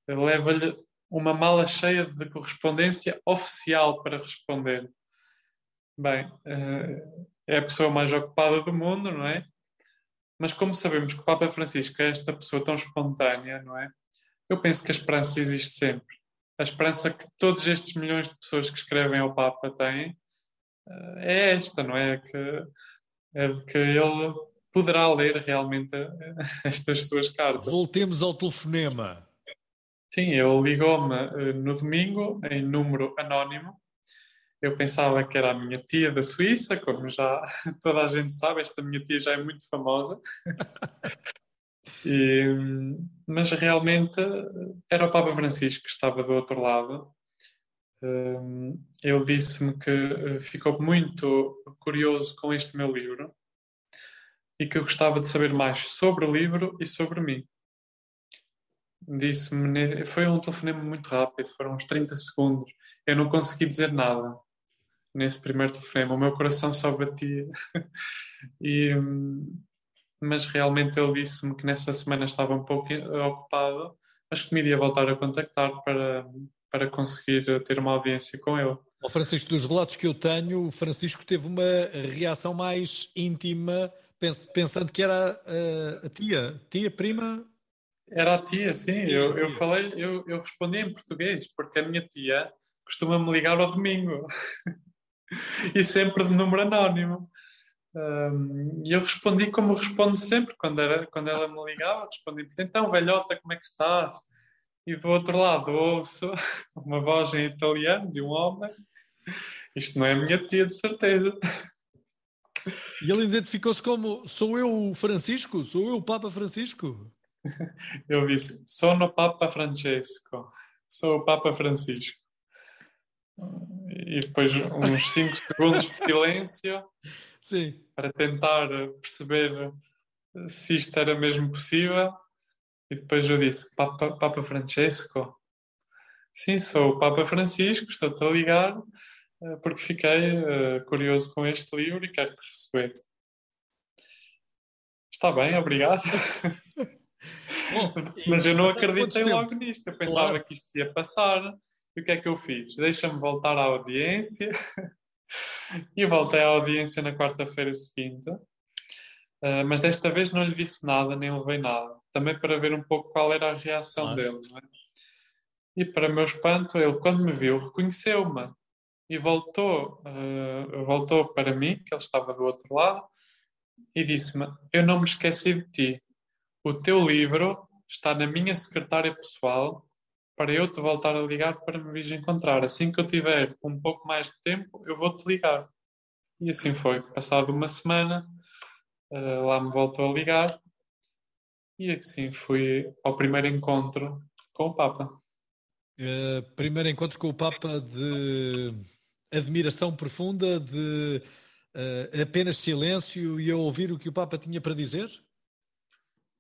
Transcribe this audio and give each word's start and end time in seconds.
leva-lhe 0.09 0.77
uma 1.11 1.35
mala 1.35 1.67
cheia 1.67 2.07
de 2.07 2.29
correspondência 2.31 3.21
oficial 3.27 4.03
para 4.03 4.19
responder. 4.19 4.91
Bem, 5.97 6.27
uh, 6.27 7.27
é 7.47 7.59
a 7.59 7.63
pessoa 7.63 7.91
mais 7.91 8.13
ocupada 8.13 8.63
do 8.63 8.73
mundo, 8.73 9.13
não 9.13 9.27
é? 9.27 9.45
Mas 10.39 10.53
como 10.53 10.75
sabemos 10.75 11.13
que 11.13 11.21
o 11.21 11.25
Papa 11.25 11.49
Francisco 11.51 12.01
é 12.01 12.09
esta 12.09 12.33
pessoa 12.33 12.65
tão 12.65 12.75
espontânea, 12.75 13.63
não 13.63 13.77
é? 13.77 13.91
Eu 14.49 14.61
penso 14.61 14.83
que 14.83 14.91
a 14.91 14.95
esperança 14.95 15.39
existe 15.39 15.71
sempre. 15.71 16.17
A 16.59 16.63
esperança 16.63 17.13
que 17.13 17.27
todos 17.39 17.67
estes 17.67 17.95
milhões 17.95 18.29
de 18.29 18.37
pessoas 18.37 18.71
que 18.71 18.79
escrevem 18.79 19.21
ao 19.21 19.35
Papa 19.35 19.71
têm 19.71 20.17
uh, 20.89 21.19
é 21.19 21.55
esta, 21.55 21.83
não 21.83 21.97
é? 21.97 22.19
Que, 22.19 22.63
é 23.35 23.49
que 23.67 23.79
ele 23.79 24.35
poderá 24.73 25.13
ler 25.13 25.37
realmente 25.37 25.95
estas 26.65 27.07
suas 27.07 27.29
cartas. 27.29 27.67
Voltemos 27.67 28.23
ao 28.23 28.33
telefonema. 28.33 29.29
Sim, 30.13 30.33
ele 30.33 30.61
ligou-me 30.61 31.15
uh, 31.15 31.55
no 31.55 31.75
domingo 31.75 32.41
em 32.51 32.63
número 32.63 33.15
anónimo 33.19 33.83
eu 34.63 34.77
pensava 34.77 35.27
que 35.27 35.37
era 35.37 35.51
a 35.51 35.59
minha 35.59 35.77
tia 35.77 36.13
da 36.13 36.23
Suíça, 36.23 36.77
como 36.77 37.09
já 37.09 37.45
toda 37.83 38.05
a 38.05 38.09
gente 38.09 38.33
sabe, 38.33 38.61
esta 38.61 38.81
minha 38.81 39.05
tia 39.05 39.19
já 39.19 39.33
é 39.33 39.43
muito 39.43 39.69
famosa. 39.69 40.21
e, 42.07 42.45
mas 43.27 43.51
realmente 43.51 44.21
era 44.89 45.07
o 45.07 45.11
Papa 45.11 45.35
Francisco 45.35 45.83
que 45.83 45.91
estava 45.91 46.23
do 46.23 46.33
outro 46.33 46.61
lado. 46.61 47.13
Hum, 48.01 48.81
ele 49.03 49.25
disse-me 49.25 49.77
que 49.77 49.91
eh, 49.91 50.41
ficou 50.41 50.81
muito 50.81 51.57
curioso 51.79 52.35
com 52.37 52.53
este 52.53 52.77
meu 52.77 52.91
livro 52.91 53.33
e 54.59 54.67
que 54.67 54.77
eu 54.77 54.83
gostava 54.83 55.21
de 55.21 55.29
saber 55.29 55.53
mais 55.53 55.79
sobre 55.79 56.25
o 56.25 56.33
livro 56.33 56.77
e 56.81 56.87
sobre 56.87 57.21
mim. 57.21 57.45
Disse-me, 59.09 60.05
foi 60.05 60.27
um 60.27 60.41
telefonema 60.41 60.83
muito 60.83 61.09
rápido, 61.09 61.49
foram 61.57 61.75
uns 61.75 61.85
30 61.85 62.15
segundos. 62.17 62.73
Eu 63.07 63.17
não 63.17 63.29
consegui 63.29 63.67
dizer 63.67 63.93
nada 63.93 64.37
nesse 65.15 65.41
primeiro 65.41 65.73
telefonema. 65.73 66.15
O 66.15 66.19
meu 66.19 66.33
coração 66.33 66.73
só 66.73 66.91
batia. 66.91 67.49
e, 68.61 68.91
mas 70.21 70.47
realmente 70.47 70.99
ele 70.99 71.13
disse-me 71.15 71.55
que 71.57 71.67
nessa 71.67 71.93
semana 71.93 72.25
estava 72.25 72.55
um 72.55 72.65
pouco 72.65 72.93
ocupado, 72.95 73.97
mas 74.31 74.43
que 74.43 74.55
me 74.55 74.61
iria 74.61 74.77
voltar 74.77 75.09
a 75.09 75.17
contactar 75.17 75.83
para, 75.83 76.27
para 76.71 76.91
conseguir 76.91 77.63
ter 77.65 77.79
uma 77.79 77.93
audiência 77.93 78.39
com 78.39 78.59
ele. 78.59 78.79
Oh, 79.03 79.09
Francisco, 79.09 79.51
dos 79.51 79.65
relatos 79.65 79.97
que 79.97 80.07
eu 80.07 80.15
tenho, 80.15 80.69
o 80.69 80.71
Francisco 80.71 81.25
teve 81.27 81.47
uma 81.47 81.91
reação 82.15 82.55
mais 82.55 83.11
íntima, 83.17 83.93
pensando 84.55 84.93
que 84.93 85.03
era 85.03 85.41
a, 86.05 86.09
tia, 86.09 86.61
tia, 86.71 86.91
prima. 86.91 87.45
Era 88.15 88.35
a 88.35 88.43
tia, 88.43 88.75
sim. 88.75 89.03
Eu, 89.09 89.37
eu 89.39 89.51
falei, 89.51 89.93
eu, 89.97 90.25
eu 90.27 90.41
respondi 90.41 90.79
em 90.79 90.93
português, 90.93 91.53
porque 91.55 91.79
a 91.79 91.89
minha 91.89 92.07
tia 92.07 92.51
costuma 92.85 93.19
me 93.19 93.33
ligar 93.33 93.59
ao 93.59 93.73
domingo. 93.73 94.27
e 95.75 95.83
sempre 95.83 96.25
de 96.25 96.35
número 96.35 96.63
anónimo. 96.63 97.31
Um, 97.95 98.83
e 98.87 98.93
eu 98.93 99.01
respondi 99.01 99.51
como 99.51 99.75
respondo 99.75 100.17
sempre 100.17 100.55
quando, 100.57 100.81
era, 100.81 101.07
quando 101.07 101.29
ela 101.29 101.47
me 101.47 101.63
ligava, 101.65 102.07
respondi 102.07 102.49
então 102.59 102.91
velhota, 102.91 103.39
como 103.41 103.53
é 103.53 103.57
que 103.57 103.67
estás? 103.67 104.17
E 104.87 104.97
do 104.97 105.09
outro 105.09 105.37
lado 105.37 105.71
ouço 105.71 106.31
uma 106.75 107.01
voz 107.01 107.33
em 107.35 107.47
italiano 107.47 108.11
de 108.11 108.21
um 108.21 108.29
homem. 108.29 108.71
Isto 109.77 109.99
não 109.99 110.07
é 110.07 110.13
a 110.13 110.17
minha 110.17 110.39
tia, 110.47 110.67
de 110.67 110.75
certeza. 110.75 111.39
E 113.03 113.11
ele 113.11 113.25
identificou-se 113.25 113.83
como 113.83 114.27
sou 114.27 114.59
eu 114.59 114.91
o 114.91 114.95
Francisco? 114.95 115.63
Sou 115.65 115.89
eu 115.89 115.97
o 115.97 116.03
Papa 116.03 116.31
Francisco? 116.31 117.11
Eu 118.09 118.27
disse, 118.27 118.63
sou 118.67 118.97
no 118.97 119.13
Papa 119.13 119.51
Francesco. 119.51 120.53
Sou 120.89 121.19
o 121.19 121.25
Papa 121.25 121.55
Francisco 121.55 122.23
e 123.89 124.21
depois 124.21 124.53
uns 124.55 125.13
5 125.13 125.37
segundos 125.49 125.89
de 125.89 125.97
silêncio 125.97 126.85
Sim. 127.41 127.85
para 127.95 128.13
tentar 128.13 128.69
perceber 129.01 129.73
se 130.47 130.77
isto 130.77 130.99
era 130.99 131.19
mesmo 131.19 131.51
possível. 131.51 132.13
E 132.91 132.97
depois 132.97 133.29
eu 133.29 133.39
disse: 133.39 133.75
Papa, 133.75 134.17
Papa 134.17 134.43
Francesco? 134.43 135.35
Sim, 136.33 136.59
sou 136.59 136.91
o 136.91 136.99
Papa 136.99 137.27
Francisco, 137.27 137.91
estou-te 137.91 138.25
a 138.25 138.31
ligar 138.31 138.77
eh, 139.43 139.57
porque 139.57 139.83
fiquei 139.83 140.39
uh, 140.39 140.85
curioso 140.87 141.33
com 141.35 141.47
este 141.47 141.77
livro 141.77 142.05
e 142.05 142.11
quero-te 142.11 142.41
receber. 142.47 142.93
Está 145.13 145.31
bem, 145.31 145.57
obrigado. 145.57 146.03
Mas 148.27 148.45
eu 148.47 148.55
não 148.55 148.67
acreditei 148.67 149.25
logo 149.25 149.55
nisto. 149.55 149.87
Eu 149.87 149.97
pensava 149.97 150.29
claro. 150.31 150.45
que 150.45 150.55
isto 150.55 150.77
ia 150.77 150.93
passar 150.93 151.43
e 151.97 152.01
o 152.01 152.05
que 152.05 152.13
é 152.13 152.17
que 152.17 152.29
eu 152.29 152.37
fiz? 152.37 152.77
Deixa-me 152.77 153.19
voltar 153.19 153.57
à 153.57 153.65
audiência. 153.65 154.51
e 155.97 156.07
voltei 156.07 156.41
à 156.41 156.47
audiência 156.47 157.03
na 157.03 157.17
quarta-feira 157.17 157.73
seguinte. 157.75 158.31
Uh, 158.31 159.65
mas 159.67 159.81
desta 159.81 160.11
vez 160.11 160.33
não 160.33 160.45
lhe 160.45 160.55
disse 160.55 160.87
nada, 160.87 161.17
nem 161.17 161.37
levei 161.37 161.59
nada. 161.59 161.95
Também 162.13 162.39
para 162.39 162.59
ver 162.59 162.73
um 162.73 162.83
pouco 162.83 163.11
qual 163.11 163.33
era 163.33 163.51
a 163.51 163.55
reação 163.55 164.09
ah. 164.09 164.15
dele. 164.15 164.39
É? 164.39 164.83
E 165.83 165.85
para 165.85 166.09
meu 166.09 166.25
espanto, 166.25 166.79
ele, 166.79 166.99
quando 166.99 167.25
me 167.25 167.33
viu, 167.33 167.59
reconheceu-me 167.59 168.51
e 169.09 169.19
voltou, 169.19 170.03
uh, 170.07 170.85
voltou 170.85 171.33
para 171.33 171.55
mim, 171.55 171.83
que 171.85 171.95
ele 171.95 172.03
estava 172.03 172.33
do 172.33 172.45
outro 172.45 172.73
lado, 172.75 173.03
e 173.95 174.05
disse-me: 174.05 174.47
Eu 174.73 174.87
não 174.87 174.99
me 175.01 175.05
esqueci 175.05 175.55
de 175.55 175.71
ti. 175.71 176.03
O 176.65 176.75
teu 176.75 177.01
livro 177.01 177.69
está 177.89 178.15
na 178.15 178.27
minha 178.27 178.55
secretária 178.55 179.15
pessoal 179.15 179.85
para 180.37 180.53
eu 180.53 180.71
te 180.71 180.81
voltar 180.81 181.17
a 181.17 181.23
ligar 181.23 181.61
para 181.61 181.79
me 181.79 181.93
vir 182.01 182.13
encontrar. 182.13 182.65
Assim 182.65 182.93
que 182.93 183.01
eu 183.01 183.07
tiver 183.07 183.57
um 183.63 183.81
pouco 183.81 184.07
mais 184.07 184.29
de 184.29 184.41
tempo, 184.43 184.83
eu 184.87 184.97
vou-te 184.97 185.27
ligar. 185.27 185.69
E 186.41 186.51
assim 186.51 186.75
foi. 186.75 187.03
Passado 187.03 187.53
uma 187.53 187.69
semana, 187.69 188.29
uh, 189.11 189.47
lá 189.47 189.61
me 189.61 189.71
voltou 189.71 190.09
a 190.09 190.13
ligar 190.13 190.63
e 191.79 191.91
assim 191.91 192.33
fui 192.33 192.93
ao 193.03 193.17
primeiro 193.17 193.49
encontro 193.49 194.23
com 194.53 194.67
o 194.67 194.75
Papa. 194.75 195.05
Uh, 195.99 196.43
primeiro 196.55 196.89
encontro 196.89 197.19
com 197.19 197.29
o 197.29 197.35
Papa 197.35 197.81
de 197.81 198.73
admiração 199.33 199.95
profunda, 199.95 200.61
de 200.61 201.23
uh, 201.75 202.23
apenas 202.23 202.57
silêncio 202.57 203.41
e 203.41 203.51
a 203.51 203.57
ouvir 203.57 203.91
o 203.91 203.99
que 203.99 204.09
o 204.09 204.13
Papa 204.13 204.39
tinha 204.39 204.61
para 204.61 204.75
dizer? 204.75 205.11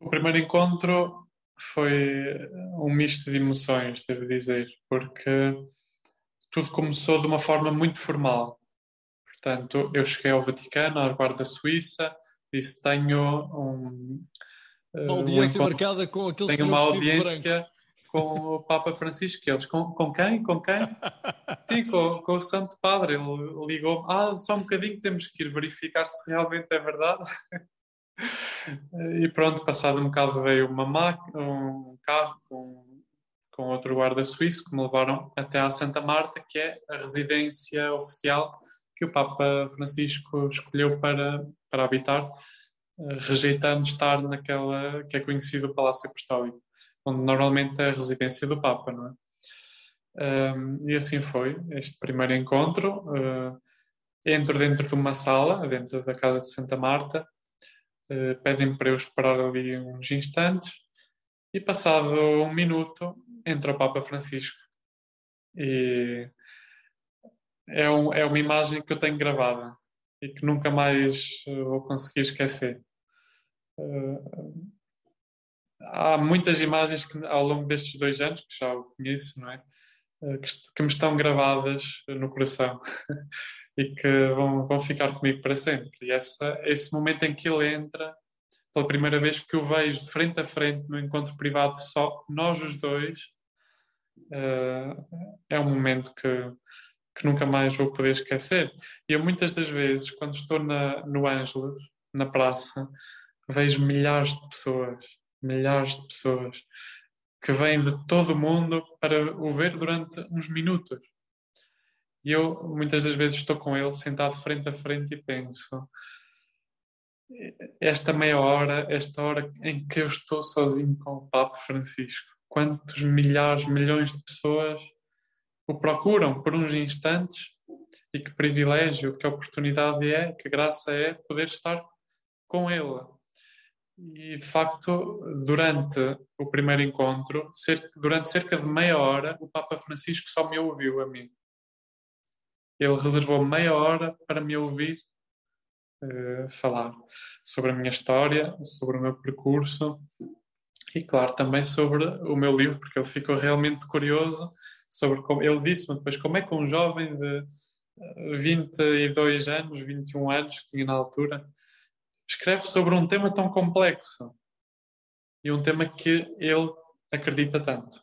O 0.03 0.11
primeiro 0.11 0.38
encontro 0.38 1.27
foi 1.75 2.35
um 2.79 2.93
misto 2.93 3.31
de 3.31 3.37
emoções, 3.37 4.05
devo 4.07 4.27
dizer, 4.27 4.67
porque 4.88 5.55
tudo 6.51 6.71
começou 6.71 7.21
de 7.21 7.27
uma 7.27 7.38
forma 7.38 7.71
muito 7.71 8.01
formal. 8.01 8.59
Portanto, 9.27 9.91
eu 9.95 10.05
cheguei 10.05 10.33
ao 10.33 10.45
Vaticano, 10.45 10.99
à 10.99 11.09
Guarda 11.12 11.45
Suíça, 11.45 12.15
disse: 12.53 12.81
Tenho 12.81 13.45
um. 13.55 14.25
Uma 14.95 15.12
audiência 15.15 15.61
um 15.61 15.65
marcada 15.65 16.07
com 16.07 16.29
aquele 16.29 16.55
Tenho 16.55 16.69
uma 16.69 16.79
audiência 16.79 17.67
com 18.09 18.19
o 18.19 18.62
Papa 18.62 18.95
Francisco. 18.95 19.49
Eles: 19.49 19.67
Com, 19.67 19.93
com 19.93 20.12
quem? 20.12 20.43
Com 20.43 20.61
quem? 20.61 20.81
Sim, 21.69 21.91
com, 21.91 22.23
com 22.23 22.37
o 22.37 22.41
Santo 22.41 22.77
Padre. 22.81 23.15
Ele 23.15 23.67
ligou-me: 23.67 24.07
Ah, 24.09 24.37
só 24.37 24.57
um 24.57 24.61
bocadinho, 24.61 25.01
temos 25.01 25.29
que 25.29 25.45
ir 25.45 25.53
verificar 25.53 26.07
se 26.09 26.31
realmente 26.31 26.67
é 26.71 26.79
verdade. 26.79 27.25
E 29.21 29.29
pronto, 29.29 29.65
passado 29.65 29.99
um 29.99 30.05
bocado 30.05 30.43
veio 30.43 30.69
uma 30.69 30.87
máquina, 30.87 31.41
um 31.41 31.99
carro 32.03 32.41
com, 32.45 32.85
com 33.51 33.69
outro 33.69 33.95
guarda 33.95 34.23
suíço 34.25 34.65
que 34.65 34.75
me 34.75 34.83
levaram 34.83 35.33
até 35.37 35.59
à 35.59 35.71
Santa 35.71 36.01
Marta, 36.01 36.43
que 36.49 36.59
é 36.59 36.79
a 36.89 36.97
residência 36.97 37.93
oficial 37.93 38.61
que 38.97 39.05
o 39.05 39.13
Papa 39.13 39.71
Francisco 39.75 40.49
escolheu 40.49 41.01
para, 41.01 41.45
para 41.71 41.85
habitar, 41.85 42.31
eh, 43.01 43.17
rejeitando 43.19 43.85
estar 43.85 44.23
naquela 44.23 45.03
que 45.05 45.17
é 45.17 45.21
conhecido 45.21 45.75
Palácio 45.75 46.09
Apostólico, 46.09 46.63
onde 47.05 47.23
normalmente 47.23 47.83
é 47.83 47.89
a 47.89 47.93
residência 47.93 48.47
do 48.47 48.61
Papa, 48.61 48.93
não 48.93 49.09
é? 49.09 49.13
Um, 50.15 50.89
e 50.89 50.95
assim 50.95 51.23
foi 51.23 51.57
este 51.71 51.99
primeiro 51.99 52.35
encontro. 52.35 53.03
Uh, 53.09 53.59
entro 54.25 54.59
dentro 54.59 54.87
de 54.87 54.95
uma 54.95 55.15
sala, 55.15 55.67
dentro 55.67 56.05
da 56.05 56.15
casa 56.15 56.41
de 56.41 56.51
Santa 56.51 56.77
Marta, 56.77 57.27
pedem 58.43 58.77
para 58.77 58.91
eu 58.91 58.97
esperar 58.97 59.41
ali 59.41 59.79
uns 59.79 60.11
instantes 60.11 60.73
e 61.55 61.61
passado 61.61 62.11
um 62.11 62.53
minuto 62.53 63.15
entra 63.47 63.73
o 63.73 63.79
Papa 63.79 64.01
Francisco. 64.01 64.57
E 65.57 66.29
é, 67.69 67.91
um, 67.91 68.12
é 68.12 68.25
uma 68.25 68.38
imagem 68.38 68.83
que 68.83 68.93
eu 68.93 68.99
tenho 68.99 69.19
gravada 69.19 69.77
e 70.21 70.29
que 70.29 70.45
nunca 70.47 70.71
mais 70.71 71.43
eh, 71.47 71.62
vou 71.62 71.83
conseguir 71.83 72.21
esquecer. 72.21 72.81
Uh, 73.77 74.73
há 75.81 76.17
muitas 76.17 76.61
imagens 76.61 77.05
que 77.05 77.25
ao 77.27 77.45
longo 77.45 77.67
destes 77.67 77.99
dois 77.99 78.21
anos, 78.21 78.41
que 78.43 78.57
já 78.59 78.73
o 78.73 78.85
conheço, 78.85 79.41
não 79.41 79.51
é? 79.51 79.62
Uh, 80.23 80.38
que, 80.41 80.53
que, 80.77 80.83
me 80.83 80.88
estão 80.88 81.17
gravadas 81.17 82.05
no 82.09 82.31
coração 82.31 82.81
e 83.77 83.95
que 83.95 84.29
vão, 84.35 84.67
vão 84.67 84.81
ficar 84.81 85.15
comigo 85.15 85.41
para 85.41 85.57
sempre. 85.57 85.91
E 86.03 86.11
essa, 86.11 86.61
esse 86.65 86.93
momento 86.93 87.25
em 87.25 87.35
que 87.35 87.49
ele 87.49 87.67
entra, 87.67 88.15
pela 88.75 88.87
primeira 88.87 89.19
vez 89.19 89.41
que 89.41 89.57
o 89.57 89.65
vejo 89.65 90.01
de 90.01 90.11
frente 90.11 90.41
a 90.41 90.45
frente 90.45 90.89
no 90.89 90.99
encontro 90.99 91.37
privado, 91.37 91.79
só 91.79 92.25
nós 92.29 92.63
os 92.63 92.81
dois, 92.81 93.21
uh, 94.33 95.35
é 95.51 95.59
um 95.59 95.71
momento 95.71 96.15
que 96.15 96.53
que 97.15 97.27
nunca 97.27 97.45
mais 97.45 97.77
vou 97.77 97.93
poder 97.93 98.13
esquecer. 98.13 98.73
E 99.09 99.13
eu 99.13 99.23
muitas 99.23 99.53
das 99.53 99.69
vezes, 99.69 100.11
quando 100.11 100.35
estou 100.35 100.59
na, 100.59 101.05
no 101.07 101.27
Ângelos, 101.27 101.83
na 102.13 102.27
praça, 102.27 102.89
vejo 103.49 103.85
milhares 103.85 104.33
de 104.33 104.49
pessoas, 104.49 105.05
milhares 105.43 105.97
de 105.97 106.07
pessoas 106.09 106.63
que 107.43 107.53
vêm 107.53 107.81
de 107.81 108.07
todo 108.07 108.33
o 108.33 108.39
mundo 108.39 108.83
para 109.01 109.37
o 109.37 109.53
ver 109.53 109.77
durante 109.77 110.21
uns 110.31 110.49
minutos. 110.49 111.01
E 112.25 112.31
eu 112.33 112.63
muitas 112.69 113.05
das 113.05 113.15
vezes 113.15 113.39
estou 113.39 113.57
com 113.57 113.77
ele 113.77 113.93
sentado 113.93 114.37
frente 114.37 114.69
a 114.69 114.73
frente 114.73 115.15
e 115.15 115.23
penso: 115.23 115.89
esta 117.81 118.13
meia 118.13 118.39
hora, 118.39 118.87
esta 118.91 119.23
hora 119.23 119.53
em 119.63 119.87
que 119.87 120.01
eu 120.01 120.07
estou 120.07 120.43
sozinho 120.43 120.97
com 120.99 121.13
o 121.13 121.29
Papa 121.29 121.57
Francisco, 121.59 122.31
quantos 122.49 123.03
milhares, 123.03 123.67
milhões 123.67 124.13
de 124.13 124.23
pessoas 124.23 124.83
o 125.67 125.79
procuram 125.79 126.43
por 126.43 126.55
uns 126.55 126.75
instantes 126.75 127.51
e 128.13 128.19
que 128.21 128.35
privilégio, 128.35 129.17
que 129.17 129.27
oportunidade 129.27 130.13
é, 130.13 130.33
que 130.33 130.49
graça 130.49 130.93
é 130.93 131.15
poder 131.15 131.47
estar 131.47 131.83
com 132.47 132.71
ele. 132.71 133.01
E 133.99 134.37
de 134.37 134.45
facto, 134.45 135.21
durante 135.47 136.01
o 136.39 136.51
primeiro 136.51 136.83
encontro, 136.83 137.51
durante 137.97 138.29
cerca 138.29 138.57
de 138.57 138.67
meia 138.67 138.99
hora, 138.99 139.39
o 139.41 139.49
Papa 139.49 139.79
Francisco 139.79 140.29
só 140.29 140.49
me 140.51 140.59
ouviu 140.59 141.01
a 141.01 141.07
mim. 141.07 141.31
Ele 142.83 142.97
reservou 142.97 143.45
meia 143.45 143.73
hora 143.73 144.16
para 144.27 144.40
me 144.40 144.57
ouvir 144.57 144.99
uh, 146.03 146.51
falar 146.51 146.92
sobre 147.45 147.71
a 147.71 147.75
minha 147.75 147.90
história, 147.90 148.57
sobre 148.64 148.97
o 148.97 149.01
meu 149.01 149.14
percurso 149.14 150.01
e, 150.92 151.01
claro, 151.05 151.33
também 151.37 151.64
sobre 151.64 152.05
o 152.05 152.35
meu 152.35 152.57
livro, 152.57 152.81
porque 152.81 152.99
ele 152.99 153.07
ficou 153.07 153.37
realmente 153.37 153.87
curioso 153.87 154.51
sobre 154.90 155.23
como 155.23 155.45
ele 155.45 155.61
disse-me 155.61 155.97
depois 155.97 156.16
como 156.16 156.37
é 156.37 156.42
que 156.42 156.53
um 156.53 156.66
jovem 156.66 157.16
de 157.16 157.47
22 158.40 159.47
eh, 159.47 159.59
anos, 159.61 159.81
21 159.81 160.31
anos 160.31 160.59
que 160.59 160.66
tinha 160.66 160.85
na 160.85 160.95
altura, 160.95 161.49
escreve 162.29 162.62
sobre 162.62 162.97
um 162.97 163.07
tema 163.07 163.33
tão 163.33 163.49
complexo 163.49 164.35
e 165.45 165.53
um 165.53 165.62
tema 165.62 165.88
que 165.88 166.27
ele 166.37 166.68
acredita 167.12 167.62
tanto 167.62 168.03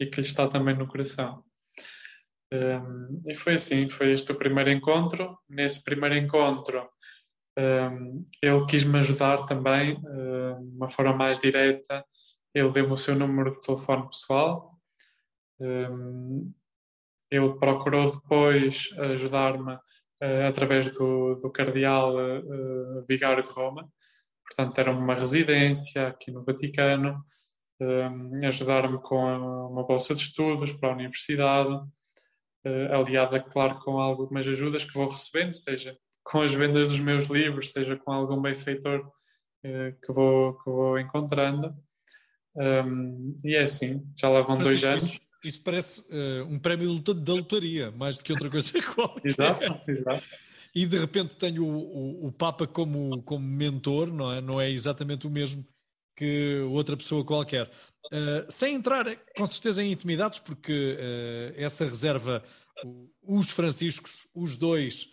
e 0.00 0.06
que 0.06 0.22
lhe 0.22 0.26
está 0.26 0.48
também 0.48 0.74
no 0.74 0.88
coração. 0.88 1.43
Um, 2.54 3.22
e 3.26 3.34
foi 3.34 3.54
assim, 3.54 3.90
foi 3.90 4.12
este 4.12 4.30
o 4.30 4.38
primeiro 4.38 4.70
encontro. 4.70 5.36
Nesse 5.48 5.82
primeiro 5.82 6.16
encontro, 6.16 6.88
um, 7.58 8.24
ele 8.40 8.64
quis-me 8.66 8.98
ajudar 8.98 9.44
também, 9.44 9.94
uh, 9.94 10.62
de 10.62 10.76
uma 10.76 10.88
forma 10.88 11.14
mais 11.14 11.40
direta. 11.40 12.04
Ele 12.54 12.70
deu-me 12.70 12.92
o 12.92 12.96
seu 12.96 13.16
número 13.16 13.50
de 13.50 13.60
telefone 13.60 14.06
pessoal, 14.08 14.78
um, 15.60 16.52
ele 17.30 17.54
procurou 17.58 18.12
depois 18.12 18.88
ajudar-me 18.98 19.74
uh, 19.74 20.48
através 20.48 20.92
do, 20.96 21.34
do 21.36 21.50
cardeal 21.50 22.14
uh, 22.14 23.04
vigário 23.08 23.42
de 23.42 23.50
Roma, 23.50 23.88
portanto 24.46 24.78
era 24.78 24.92
uma 24.92 25.14
residência 25.14 26.08
aqui 26.08 26.30
no 26.30 26.44
Vaticano, 26.44 27.24
ajudar-me 28.46 28.98
com 29.02 29.16
uma 29.68 29.84
bolsa 29.84 30.14
de 30.14 30.20
estudos 30.20 30.72
para 30.72 30.90
a 30.90 30.92
universidade, 30.92 31.76
aliada, 32.92 33.40
claro, 33.40 33.78
com 33.80 33.98
algumas 33.98 34.46
ajudas 34.46 34.84
que 34.84 34.94
vou 34.94 35.08
recebendo, 35.08 35.54
seja 35.54 35.96
com 36.22 36.40
as 36.40 36.54
vendas 36.54 36.88
dos 36.88 37.00
meus 37.00 37.26
livros, 37.26 37.70
seja 37.70 37.96
com 37.96 38.10
algum 38.10 38.40
benfeitor 38.40 39.06
que, 39.62 40.12
vou, 40.12 40.54
que 40.54 40.70
vou 40.70 40.98
encontrando. 40.98 41.74
Um, 42.56 43.38
e 43.44 43.54
é 43.54 43.64
assim, 43.64 44.02
já 44.16 44.28
lá 44.28 44.40
vão 44.42 44.58
dois 44.58 44.84
anos. 44.84 45.18
Isso 45.44 45.62
parece 45.62 46.00
uh, 46.00 46.44
um 46.48 46.58
prémio 46.58 46.98
da 47.00 47.34
lotaria, 47.34 47.90
mais 47.90 48.16
do 48.16 48.24
que 48.24 48.32
outra 48.32 48.48
coisa 48.48 48.72
qualquer. 48.94 49.28
Exato, 49.28 49.90
exato. 49.90 50.24
E 50.74 50.86
de 50.86 50.98
repente 50.98 51.36
tenho 51.36 51.64
o, 51.64 52.24
o, 52.24 52.26
o, 52.28 52.32
Papa 52.32 52.66
como, 52.66 53.22
como 53.22 53.46
mentor, 53.46 54.12
não 54.12 54.32
é? 54.32 54.40
Não 54.40 54.60
é 54.60 54.70
exatamente 54.70 55.26
o 55.26 55.30
mesmo 55.30 55.64
que 56.16 56.60
outra 56.70 56.96
pessoa 56.96 57.24
qualquer. 57.24 57.70
Uh, 58.12 58.50
sem 58.50 58.74
entrar, 58.74 59.04
com 59.36 59.46
certeza, 59.46 59.82
em 59.82 59.92
intimidades, 59.92 60.38
porque 60.38 60.96
uh, 60.98 61.54
essa 61.56 61.84
reserva, 61.84 62.42
os 63.22 63.50
franciscos, 63.50 64.26
os 64.34 64.56
dois, 64.56 65.12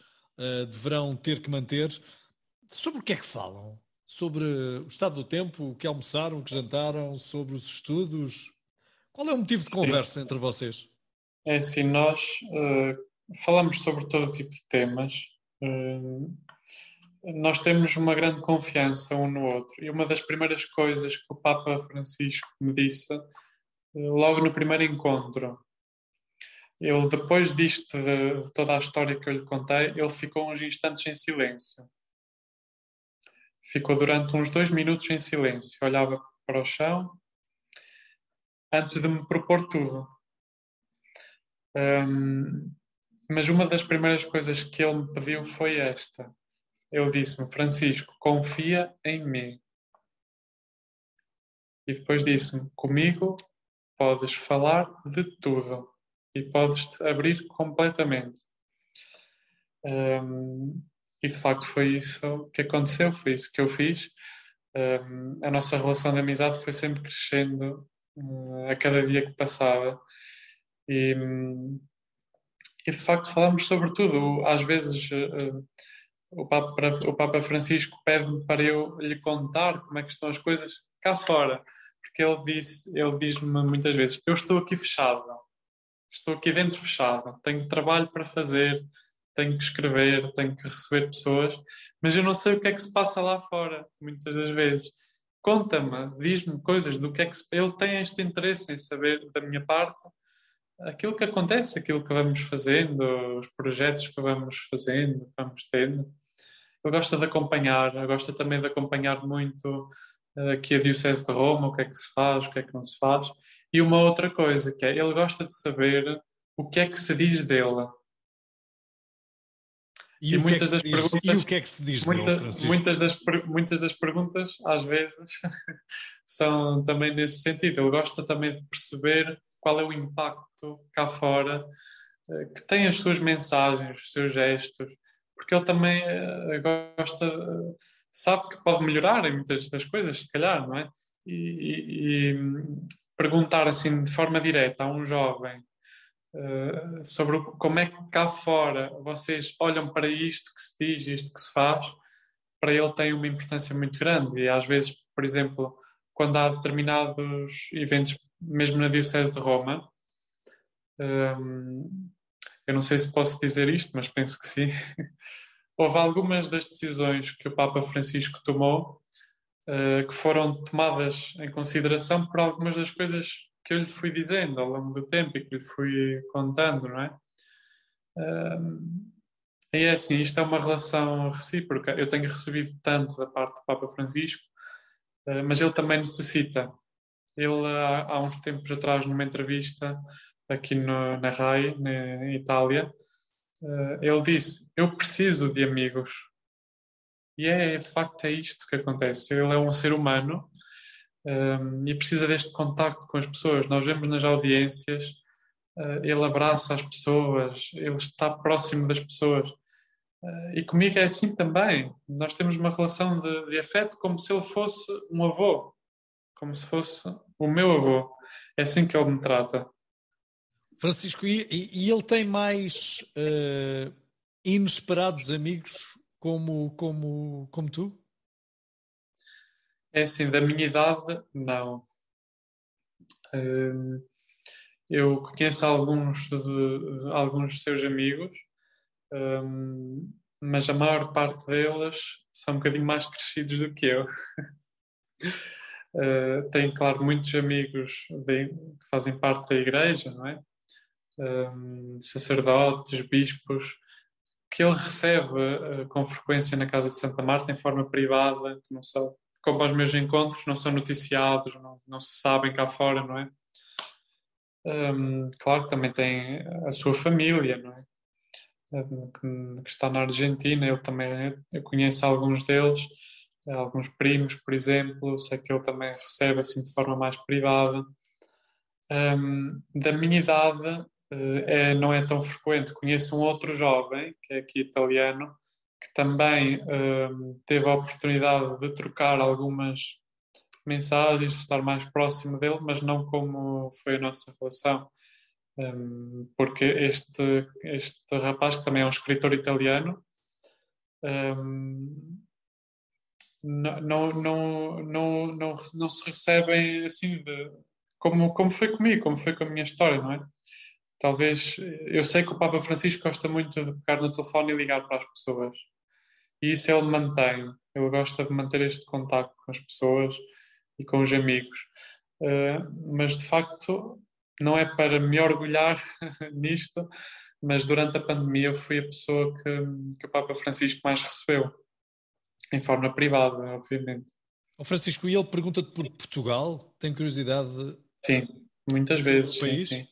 deverão 0.72 1.16
ter 1.16 1.40
que 1.40 1.52
manter. 1.52 1.92
Sobre 2.68 3.00
o 3.00 3.04
que 3.04 3.14
é 3.14 3.16
que 3.16 3.26
falam? 3.26 3.80
Sobre 4.08 4.44
o 4.44 4.88
estado 4.88 5.16
do 5.16 5.24
tempo, 5.24 5.70
o 5.70 5.76
que 5.76 5.86
almoçaram, 5.86 6.40
o 6.40 6.44
que 6.44 6.54
jantaram, 6.54 7.16
sobre 7.18 7.54
os 7.54 7.64
estudos? 7.66 8.52
Qual 9.14 9.28
é 9.30 9.34
o 9.34 9.38
motivo 9.38 9.64
de 9.64 9.70
conversa 9.70 10.16
Sim. 10.16 10.22
entre 10.22 10.40
vocês? 10.40 10.90
É 11.46 11.58
assim, 11.58 11.84
nós 11.84 12.22
uh, 12.46 12.98
falamos 13.46 13.82
sobre 13.84 14.08
todo 14.08 14.32
tipo 14.32 14.50
de 14.50 14.64
temas. 14.68 15.14
Nós 17.24 17.62
temos 17.62 17.96
uma 17.98 18.16
grande 18.16 18.42
confiança 18.42 19.16
um 19.16 19.30
no 19.30 19.46
outro. 19.46 19.84
E 19.84 19.90
uma 19.90 20.06
das 20.06 20.22
primeiras 20.22 20.66
coisas 20.66 21.18
que 21.18 21.26
o 21.30 21.36
Papa 21.36 21.78
Francisco 21.80 22.50
me 22.60 22.74
disse, 22.74 23.14
uh, 23.14 24.14
logo 24.14 24.42
no 24.42 24.54
primeiro 24.54 24.84
encontro, 24.84 25.60
ele, 26.80 27.08
depois 27.10 27.56
disto, 27.56 27.96
de, 28.02 28.42
de, 28.42 28.54
toda 28.54 28.76
a 28.76 28.80
história 28.80 29.20
que 29.20 29.30
eu 29.30 29.34
lhe 29.34 29.46
contei, 29.46 29.92
ele 29.92 30.10
ficou 30.10 30.52
uns 30.52 30.64
instantes 30.64 31.06
em 31.06 31.14
silêncio. 31.14 31.88
Ficou 33.64 33.96
durante 33.96 34.36
uns 34.36 34.50
dois 34.50 34.72
minutos 34.72 35.08
em 35.12 35.20
silêncio. 35.20 35.78
Olhava 35.84 36.20
para 36.48 36.60
o 36.60 36.66
chão 36.66 37.12
antes 38.74 39.00
de 39.00 39.08
me 39.08 39.28
propor 39.28 39.68
tudo. 39.68 40.08
Um, 41.76 42.74
mas 43.30 43.48
uma 43.48 43.68
das 43.68 43.84
primeiras 43.84 44.26
coisas 44.26 44.64
que 44.64 44.84
ele 44.84 45.04
me 45.04 45.14
pediu 45.14 45.46
foi 45.46 45.78
esta. 45.78 46.34
Ele 46.92 47.10
disse-me, 47.10 47.52
Francisco, 47.52 48.14
confia 48.20 48.94
em 49.06 49.26
mim. 49.26 49.62
E 51.88 51.94
depois 51.94 52.24
disse-me, 52.24 52.70
comigo 52.76 53.38
podes 53.98 54.34
falar 54.34 54.92
de 55.06 55.24
tudo 55.38 55.88
e 56.36 56.44
podes 56.44 56.86
te 56.86 57.04
abrir 57.04 57.46
completamente. 57.48 58.42
Um, 59.84 60.84
e 61.22 61.28
de 61.28 61.34
facto 61.34 61.66
foi 61.66 61.98
isso 61.98 62.50
que 62.54 62.62
aconteceu, 62.62 63.14
foi 63.14 63.34
isso 63.34 63.52
que 63.52 63.62
eu 63.62 63.70
fiz. 63.70 64.10
Um, 64.76 65.40
a 65.44 65.52
nossa 65.52 65.78
relação 65.78 66.14
de 66.14 66.20
amizade 66.20 66.64
foi 66.64 66.74
sempre 66.74 67.02
crescendo 67.02 67.88
um, 68.16 68.68
a 68.70 68.76
cada 68.76 69.06
dia 69.06 69.26
que 69.26 69.34
passava. 69.34 70.00
E, 70.88 71.16
e 72.88 72.92
de 72.92 72.98
facto 72.98 73.32
falamos 73.32 73.66
sobre 73.66 73.94
tudo. 73.94 74.46
Às 74.46 74.64
vezes 74.64 75.10
uh, 75.12 75.68
o, 76.32 76.46
Papa, 76.46 77.00
o 77.08 77.14
Papa 77.14 77.42
Francisco 77.42 77.98
pede-me 78.06 78.44
para 78.46 78.64
eu 78.64 78.98
lhe 79.00 79.20
contar 79.20 79.82
como 79.82 80.00
é 80.00 80.04
que 80.04 80.12
estão 80.12 80.30
as 80.30 80.38
coisas 80.38 80.82
cá 81.02 81.16
fora, 81.16 81.64
porque 82.02 82.24
ele 82.24 82.42
diz 82.44 82.88
ele 82.88 83.18
diz-me 83.18 83.64
muitas 83.64 83.96
vezes: 83.96 84.22
eu 84.26 84.34
estou 84.34 84.58
aqui 84.60 84.76
fechado, 84.76 85.24
estou 86.12 86.36
aqui 86.36 86.52
dentro 86.52 86.78
fechado, 86.80 87.40
tenho 87.44 87.68
trabalho 87.68 88.12
para 88.12 88.26
fazer, 88.26 88.84
tenho 89.36 89.58
que 89.58 89.64
escrever, 89.64 90.32
tenho 90.34 90.56
que 90.56 90.68
receber 90.68 91.08
pessoas, 91.08 91.56
mas 92.02 92.16
eu 92.16 92.24
não 92.24 92.34
sei 92.34 92.54
o 92.54 92.60
que 92.60 92.68
é 92.68 92.74
que 92.74 92.82
se 92.82 92.92
passa 92.92 93.22
lá 93.22 93.42
fora, 93.42 93.86
muitas 94.00 94.36
das 94.36 94.50
vezes. 94.50 94.92
Conta-me, 95.42 96.18
diz-me 96.20 96.62
coisas 96.62 96.98
do 96.98 97.12
que 97.12 97.22
é 97.24 97.26
que 97.26 97.36
se... 97.36 97.48
ele 97.52 97.76
tem 97.76 98.00
este 98.00 98.22
interesse 98.22 98.72
em 98.72 98.78
saber 98.78 99.28
da 99.32 99.42
minha 99.42 99.66
parte 99.66 100.04
aquilo 100.82 101.16
que 101.16 101.24
acontece, 101.24 101.78
aquilo 101.78 102.04
que 102.04 102.14
vamos 102.14 102.42
fazendo, 102.42 103.04
os 103.38 103.48
projetos 103.56 104.08
que 104.08 104.22
vamos 104.22 104.68
fazendo, 104.70 105.26
que 105.26 105.32
vamos 105.38 105.68
tendo. 105.68 106.12
Ele 106.84 106.96
gosta 106.96 107.18
de 107.18 107.26
acompanhar, 107.26 107.92
gosta 108.08 108.34
também 108.34 108.60
de 108.60 108.68
acompanhar 108.68 109.26
muito 109.26 109.90
aqui 110.54 110.76
a 110.76 110.80
Diocese 110.80 111.26
de 111.26 111.32
Roma, 111.32 111.68
o 111.68 111.74
que 111.74 111.82
é 111.82 111.86
que 111.86 111.96
se 111.96 112.12
faz, 112.14 112.46
o 112.46 112.52
que 112.52 112.60
é 112.60 112.64
que 112.64 112.74
não 112.74 112.84
se 112.84 112.98
faz. 112.98 113.28
E 113.72 113.82
uma 113.82 114.00
outra 114.02 114.30
coisa, 114.30 114.72
que 114.72 114.86
é, 114.86 114.92
ele 114.92 115.14
gosta 115.14 115.46
de 115.46 115.54
saber 115.54 116.22
o 116.58 116.70
que 116.70 116.80
é 116.80 116.88
que 116.88 116.98
se 116.98 117.16
diz 117.16 117.46
dele. 117.46 117.88
E, 120.22 120.34
e, 120.34 120.38
o, 120.38 120.42
muitas 120.42 120.70
que 120.70 120.76
é 120.76 120.78
das 120.78 120.84
perguntas, 120.84 121.22
e 121.24 121.38
o 121.38 121.46
que 121.46 121.56
é 121.56 121.62
que 121.62 121.70
se 121.70 121.84
diz 121.84 122.06
muita, 122.06 122.36
dele, 122.36 122.66
muitas, 122.66 123.00
das, 123.00 123.20
muitas 123.46 123.82
das 123.82 123.94
perguntas, 123.94 124.52
às 124.66 124.84
vezes, 124.84 125.30
são 126.26 126.84
também 126.84 127.14
nesse 127.14 127.40
sentido. 127.40 127.82
Ele 127.82 127.90
gosta 127.90 128.26
também 128.26 128.54
de 128.54 128.64
perceber 128.68 129.42
qual 129.60 129.80
é 129.80 129.84
o 129.84 129.92
impacto 129.92 130.80
cá 130.94 131.08
fora 131.08 131.66
eh, 132.30 132.46
que 132.56 132.68
tem 132.68 132.88
as 132.88 132.98
suas 132.98 133.20
mensagens, 133.20 134.00
os 134.00 134.12
seus 134.12 134.34
gestos, 134.34 134.92
porque 135.42 135.56
ele 135.56 135.66
também 135.66 136.04
eh, 136.04 136.62
gosta, 136.98 137.26
sabe 138.12 138.50
que 138.50 138.64
pode 138.64 138.84
melhorar 138.84 139.26
em 139.26 139.34
muitas 139.34 139.68
das 139.70 139.84
coisas, 139.86 140.22
se 140.22 140.32
calhar, 140.32 140.68
não 140.68 140.78
é? 140.78 140.88
E, 141.26 141.34
e, 141.34 142.32
e 142.32 142.40
perguntar 143.18 143.68
assim 143.68 144.04
de 144.04 144.12
forma 144.12 144.40
direta 144.40 144.84
a 144.84 144.92
um 144.92 145.04
jovem 145.04 145.60
uh, 146.36 147.06
sobre 147.06 147.40
como 147.58 147.80
é 147.80 147.88
que 147.88 148.10
cá 148.12 148.28
fora 148.28 148.90
vocês 149.02 149.56
olham 149.60 149.92
para 149.92 150.08
isto 150.08 150.52
que 150.56 150.62
se 150.62 150.76
diz, 150.80 151.08
isto 151.08 151.34
que 151.34 151.42
se 151.42 151.52
faz, 151.52 151.86
para 152.60 152.74
ele 152.74 152.94
tem 152.94 153.14
uma 153.14 153.28
importância 153.28 153.76
muito 153.76 153.98
grande. 153.98 154.42
E 154.42 154.50
às 154.50 154.66
vezes, 154.66 154.96
por 155.16 155.24
exemplo, 155.24 155.76
quando 156.14 156.38
há 156.38 156.50
determinados 156.50 157.70
eventos 157.74 158.18
mesmo 158.40 158.78
na 158.78 158.88
Diocese 158.88 159.32
de 159.32 159.40
Roma. 159.40 159.88
Um, 161.00 162.12
eu 162.68 162.74
não 162.74 162.82
sei 162.82 162.98
se 162.98 163.12
posso 163.12 163.40
dizer 163.40 163.70
isto, 163.70 163.92
mas 163.94 164.08
penso 164.08 164.40
que 164.40 164.48
sim. 164.48 164.70
Houve 165.78 165.98
algumas 165.98 166.50
das 166.50 166.66
decisões 166.66 167.36
que 167.36 167.48
o 167.48 167.56
Papa 167.56 167.82
Francisco 167.82 168.40
tomou 168.44 169.02
uh, 169.68 170.08
que 170.08 170.14
foram 170.14 170.64
tomadas 170.64 171.34
em 171.40 171.50
consideração 171.50 172.28
por 172.28 172.40
algumas 172.40 172.76
das 172.76 172.92
coisas 172.92 173.28
que 173.66 173.74
eu 173.74 173.80
lhe 173.80 173.90
fui 173.90 174.12
dizendo 174.12 174.60
ao 174.60 174.70
longo 174.70 174.94
do 174.94 175.08
tempo 175.08 175.38
e 175.38 175.46
que 175.46 175.56
lhe 175.56 175.64
fui 175.64 176.22
contando, 176.32 176.88
não 176.88 177.02
é? 177.02 177.16
Um, 178.18 179.12
e 179.74 179.84
é 179.84 179.92
assim, 179.92 180.20
isto 180.22 180.40
é 180.40 180.44
uma 180.44 180.60
relação 180.60 181.30
recíproca. 181.30 181.92
Eu 181.92 182.08
tenho 182.08 182.28
recebido 182.28 182.72
tanto 182.84 183.16
da 183.16 183.26
parte 183.26 183.56
do 183.56 183.66
Papa 183.66 183.88
Francisco, 183.96 184.44
uh, 185.28 185.44
mas 185.44 185.62
ele 185.62 185.74
também 185.74 186.00
necessita 186.00 186.72
ele, 187.38 187.66
há, 187.66 188.04
há 188.04 188.22
uns 188.22 188.40
tempos 188.42 188.70
atrás, 188.72 189.06
numa 189.06 189.24
entrevista 189.24 189.98
aqui 190.52 190.76
no, 190.76 191.20
na 191.20 191.30
RAI, 191.30 191.76
na 191.78 192.32
Itália, 192.34 192.92
uh, 193.62 193.98
ele 194.02 194.22
disse: 194.22 194.68
Eu 194.76 194.96
preciso 194.96 195.52
de 195.52 195.64
amigos. 195.64 196.12
E 197.38 197.48
é, 197.48 197.78
de 197.78 197.90
facto, 197.90 198.26
é 198.26 198.32
isto 198.32 198.68
que 198.68 198.76
acontece. 198.76 199.34
Ele 199.34 199.54
é 199.54 199.58
um 199.58 199.72
ser 199.72 199.94
humano 199.94 200.50
um, 201.26 201.32
ehm, 201.32 201.84
e 201.88 201.96
precisa 201.96 202.28
deste 202.28 202.52
contacto 202.52 203.08
com 203.08 203.18
as 203.18 203.26
pessoas. 203.26 203.68
Nós 203.68 203.86
vemos 203.86 204.08
nas 204.08 204.24
audiências, 204.24 205.06
uh, 205.78 206.04
ele 206.04 206.24
abraça 206.24 206.76
as 206.76 206.82
pessoas, 206.82 207.72
ele 207.74 207.96
está 207.96 208.30
próximo 208.30 208.88
das 208.88 209.00
pessoas. 209.00 209.50
Uh, 209.50 210.56
e 210.56 210.64
comigo 210.66 211.00
é 211.00 211.04
assim 211.04 211.36
também. 211.36 211.92
Nós 212.08 212.34
temos 212.34 212.58
uma 212.58 212.70
relação 212.70 213.20
de, 213.22 213.50
de 213.50 213.60
afeto 213.60 213.98
como 213.98 214.20
se 214.20 214.32
ele 214.34 214.44
fosse 214.44 214.92
um 215.10 215.24
avô 215.26 215.74
como 216.42 216.56
se 216.56 216.66
fosse 216.66 217.04
o 217.38 217.48
meu 217.48 217.72
avô. 217.72 218.12
É 218.58 218.64
assim 218.64 218.88
que 218.88 218.98
ele 218.98 219.12
me 219.12 219.22
trata. 219.22 219.70
Francisco, 220.82 221.28
e, 221.28 221.48
e 221.72 221.92
ele 221.92 222.02
tem 222.02 222.26
mais 222.26 223.06
uh, 223.16 223.94
inesperados 224.44 225.30
amigos 225.30 225.96
como, 226.20 226.76
como, 226.76 227.48
como 227.52 227.70
tu? 227.70 228.04
É 229.94 230.02
assim, 230.02 230.32
da 230.32 230.42
minha 230.42 230.66
idade, 230.66 231.24
não. 231.32 231.86
Uh, 233.32 234.04
eu 234.90 235.22
conheço 235.22 235.68
alguns 235.68 236.28
de, 236.28 236.40
de, 236.40 237.12
alguns 237.12 237.62
seus 237.62 237.84
amigos, 237.84 238.36
um, 239.14 240.12
eh, 240.12 240.42
mas 240.42 240.68
a 240.68 240.74
maior 240.74 241.14
parte 241.14 241.46
deles 241.46 241.98
são 242.34 242.56
um 242.56 242.58
bocadinho 242.58 242.86
mais 242.86 243.06
crescidos 243.06 243.60
do 243.60 243.74
que 243.74 243.86
eu. 243.86 244.08
Uh, 245.94 246.74
claro, 246.74 247.04
muitos 247.04 247.36
amigos 247.36 248.06
de, 248.26 248.48
que 248.48 248.90
fazem 248.90 249.20
parte 249.20 249.50
da 249.50 249.56
igreja, 249.56 250.10
não 250.10 250.26
é? 250.26 250.42
Um, 251.22 252.00
sacerdotes, 252.02 253.00
bispos, 253.08 253.76
que 254.50 254.64
ele 254.64 254.74
recebe 254.74 255.40
uh, 255.40 255.88
com 255.88 256.06
frequência 256.06 256.58
na 256.58 256.66
Casa 256.66 256.90
de 256.90 256.96
Santa 256.96 257.22
Marta 257.22 257.52
em 257.52 257.56
forma 257.56 257.88
privada, 257.90 258.56
que 258.56 258.74
não 258.74 258.82
são, 258.82 259.16
como 259.42 259.62
aos 259.62 259.72
meus 259.72 259.94
encontros, 259.94 260.46
não 260.48 260.56
são 260.56 260.72
noticiados, 260.72 261.54
não, 261.56 261.80
não 261.88 262.00
se 262.02 262.20
sabem 262.20 262.52
cá 262.52 262.68
fora, 262.68 263.06
não 263.06 263.20
é? 263.20 263.30
Um, 264.66 265.30
claro 265.40 265.64
que 265.64 265.70
também 265.70 265.94
tem 265.94 266.44
a 266.68 266.72
sua 266.72 266.94
família, 266.94 267.58
não 267.58 267.72
é? 267.72 267.84
Que, 268.84 269.64
que 269.64 269.70
está 269.70 269.90
na 269.90 270.02
Argentina, 270.02 270.66
ele 270.66 270.78
também, 270.78 271.36
eu 271.54 271.62
conheço 271.62 272.06
alguns 272.06 272.44
deles, 272.46 272.82
alguns 273.50 273.88
primos, 273.90 274.36
por 274.36 274.54
exemplo, 274.54 275.18
sei 275.18 275.38
que 275.38 275.52
ele 275.52 275.64
também 275.64 275.92
recebe 275.94 276.40
assim 276.40 276.62
de 276.62 276.74
forma 276.74 276.96
mais 276.96 277.18
privada. 277.26 277.84
Um, 278.92 279.62
da 279.74 279.94
minha 279.94 280.20
idade 280.20 280.86
é, 281.12 281.74
não 281.74 281.94
é 281.94 282.06
tão 282.06 282.22
frequente. 282.22 282.74
Conheço 282.74 283.18
um 283.18 283.22
outro 283.22 283.54
jovem, 283.56 284.16
que 284.24 284.34
é 284.34 284.38
aqui 284.40 284.62
italiano, 284.62 285.36
que 285.82 285.94
também 285.94 286.62
um, 286.64 287.40
teve 287.46 287.68
a 287.70 287.74
oportunidade 287.74 288.60
de 288.60 288.74
trocar 288.74 289.20
algumas 289.20 290.00
mensagens, 290.66 291.36
estar 291.36 291.62
mais 291.62 291.86
próximo 291.86 292.40
dele, 292.40 292.60
mas 292.62 292.82
não 292.82 293.06
como 293.06 293.72
foi 293.84 293.96
a 293.96 294.00
nossa 294.00 294.34
relação. 294.40 294.90
Um, 295.58 296.32
porque 296.38 296.64
este, 296.64 297.48
este 297.64 298.18
rapaz, 298.18 298.56
que 298.56 298.64
também 298.64 298.84
é 298.84 298.86
um 298.86 298.90
escritor 298.90 299.34
italiano, 299.34 300.04
um, 301.04 302.22
não, 303.44 303.82
não, 303.82 304.14
não, 304.14 304.84
não, 305.34 305.58
não, 305.74 305.90
se 305.90 306.06
recebem 306.06 306.86
assim 306.86 307.24
de, 307.24 307.52
como, 308.00 308.34
como 308.34 308.52
foi 308.52 308.76
comigo, 308.78 309.04
como 309.04 309.18
foi 309.18 309.36
com 309.36 309.44
a 309.44 309.50
minha 309.50 309.64
história, 309.64 310.02
não 310.02 310.12
é? 310.12 310.24
Talvez, 311.02 311.56
eu 311.88 312.04
sei 312.04 312.22
que 312.22 312.32
o 312.32 312.38
Papa 312.38 312.62
Francisco 312.62 313.02
gosta 313.02 313.28
muito 313.28 313.66
de 313.66 313.74
pegar 313.84 314.00
no 314.00 314.12
telefone 314.12 314.54
e 314.54 314.56
ligar 314.56 314.88
para 314.88 314.98
as 314.98 315.06
pessoas. 315.10 315.58
E 316.40 316.52
isso 316.52 316.72
ele 316.72 316.84
mantém. 316.84 317.52
Ele 317.76 317.90
gosta 317.90 318.24
de 318.24 318.32
manter 318.32 318.62
este 318.62 318.86
contato 318.86 319.34
com 319.44 319.52
as 319.52 319.58
pessoas 319.58 320.16
e 320.78 320.86
com 320.86 321.02
os 321.02 321.12
amigos. 321.12 321.58
Uh, 322.22 322.96
mas, 322.96 323.18
de 323.18 323.26
facto, 323.26 324.00
não 324.40 324.56
é 324.56 324.64
para 324.76 325.00
me 325.00 325.20
orgulhar 325.20 325.84
nisto, 326.34 326.88
mas 327.42 327.66
durante 327.66 327.98
a 327.98 328.02
pandemia 328.02 328.50
eu 328.50 328.56
fui 328.56 328.78
a 328.78 328.84
pessoa 328.86 329.34
que, 329.38 329.44
que 330.00 330.06
o 330.06 330.12
Papa 330.12 330.36
Francisco 330.36 330.82
mais 330.84 331.02
recebeu 331.02 331.52
em 332.54 332.62
forma 332.62 332.94
privada, 332.94 333.38
obviamente. 333.56 334.12
O 334.56 334.64
Francisco, 334.64 335.10
e 335.10 335.16
ele 335.16 335.24
pergunta-te 335.24 335.72
por 335.72 335.90
Portugal? 335.90 336.76
Tem 336.78 336.94
curiosidade? 336.94 337.50
Sim. 338.06 338.28
muitas 338.72 339.00
vezes. 339.00 339.40
Sim, 339.40 339.66
sim. 339.66 339.88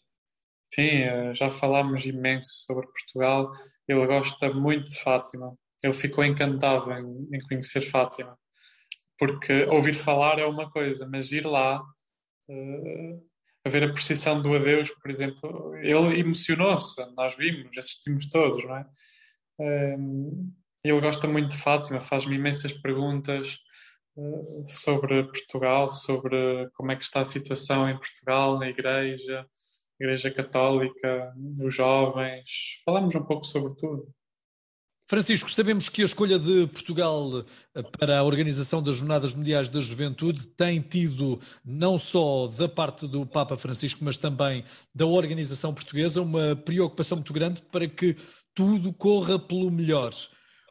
Sim, 0.74 1.04
eh, 1.04 1.34
já 1.34 1.50
falámos 1.50 2.06
imenso 2.06 2.66
sobre 2.66 2.88
Portugal. 2.88 3.52
Ele 3.88 4.06
gosta 4.06 4.52
muito 4.52 4.92
de 4.92 5.00
Fátima. 5.02 5.56
Ele 5.84 5.94
ficou 5.94 6.24
encantado 6.24 6.92
em, 6.92 7.36
em 7.36 7.40
conhecer 7.48 7.90
Fátima. 7.90 8.38
Porque 9.18 9.66
ouvir 9.66 9.96
falar 9.96 10.40
é 10.40 10.46
uma 10.46 10.70
coisa, 10.72 11.08
mas 11.08 11.32
ir 11.32 11.46
lá, 11.46 11.82
uh, 11.82 13.30
a 13.66 13.70
ver 13.70 13.84
a 13.84 13.92
precisão 13.92 14.42
do 14.42 14.54
adeus, 14.56 14.92
por 14.92 15.12
exemplo, 15.12 15.76
ele 15.78 16.20
emocionou-se. 16.20 16.96
Nós 17.16 17.36
vimos, 17.36 17.78
assistimos 17.78 18.30
todos, 18.30 18.64
não 18.64 18.78
é? 18.78 18.86
Uh, 19.60 20.54
ele 20.84 21.02
gosta 21.02 21.28
muito 21.28 21.50
de 21.50 21.58
Fátima, 21.58 22.00
faz-me 22.00 22.36
imensas 22.36 22.72
perguntas 22.74 23.58
uh, 24.16 24.66
sobre 24.66 25.24
Portugal, 25.26 25.92
sobre 25.92 26.70
como 26.76 26.92
é 26.92 26.96
que 26.96 27.04
está 27.04 27.20
a 27.20 27.26
situação 27.26 27.90
em 27.90 27.98
Portugal, 27.98 28.58
na 28.58 28.70
Igreja, 28.70 29.46
Igreja 30.00 30.32
Católica, 30.32 31.34
os 31.62 31.76
jovens. 31.76 32.82
Falamos 32.86 33.14
um 33.16 33.24
pouco 33.24 33.46
sobre 33.46 33.76
tudo. 33.76 34.08
Francisco, 35.10 35.52
sabemos 35.52 35.90
que 35.90 36.04
a 36.04 36.06
escolha 36.06 36.38
de 36.38 36.68
Portugal 36.68 37.44
eh, 37.74 37.82
para 37.98 38.20
a 38.20 38.24
organização 38.24 38.82
das 38.82 38.98
Jornadas 38.98 39.34
Mundiais 39.34 39.68
da 39.68 39.80
Juventude 39.80 40.46
tem 40.46 40.80
tido, 40.80 41.40
não 41.66 41.98
só 41.98 42.46
da 42.46 42.70
parte 42.70 43.08
do 43.08 43.26
Papa 43.26 43.58
Francisco, 43.58 44.04
mas 44.04 44.18
também 44.18 44.64
da 44.94 45.08
organização 45.08 45.74
portuguesa, 45.74 46.22
uma 46.22 46.56
preocupação 46.56 47.18
muito 47.18 47.34
grande 47.34 47.60
para 47.60 47.88
que 47.88 48.16
tudo 48.54 48.94
corra 48.94 49.40
pelo 49.40 49.72
melhor. 49.72 50.12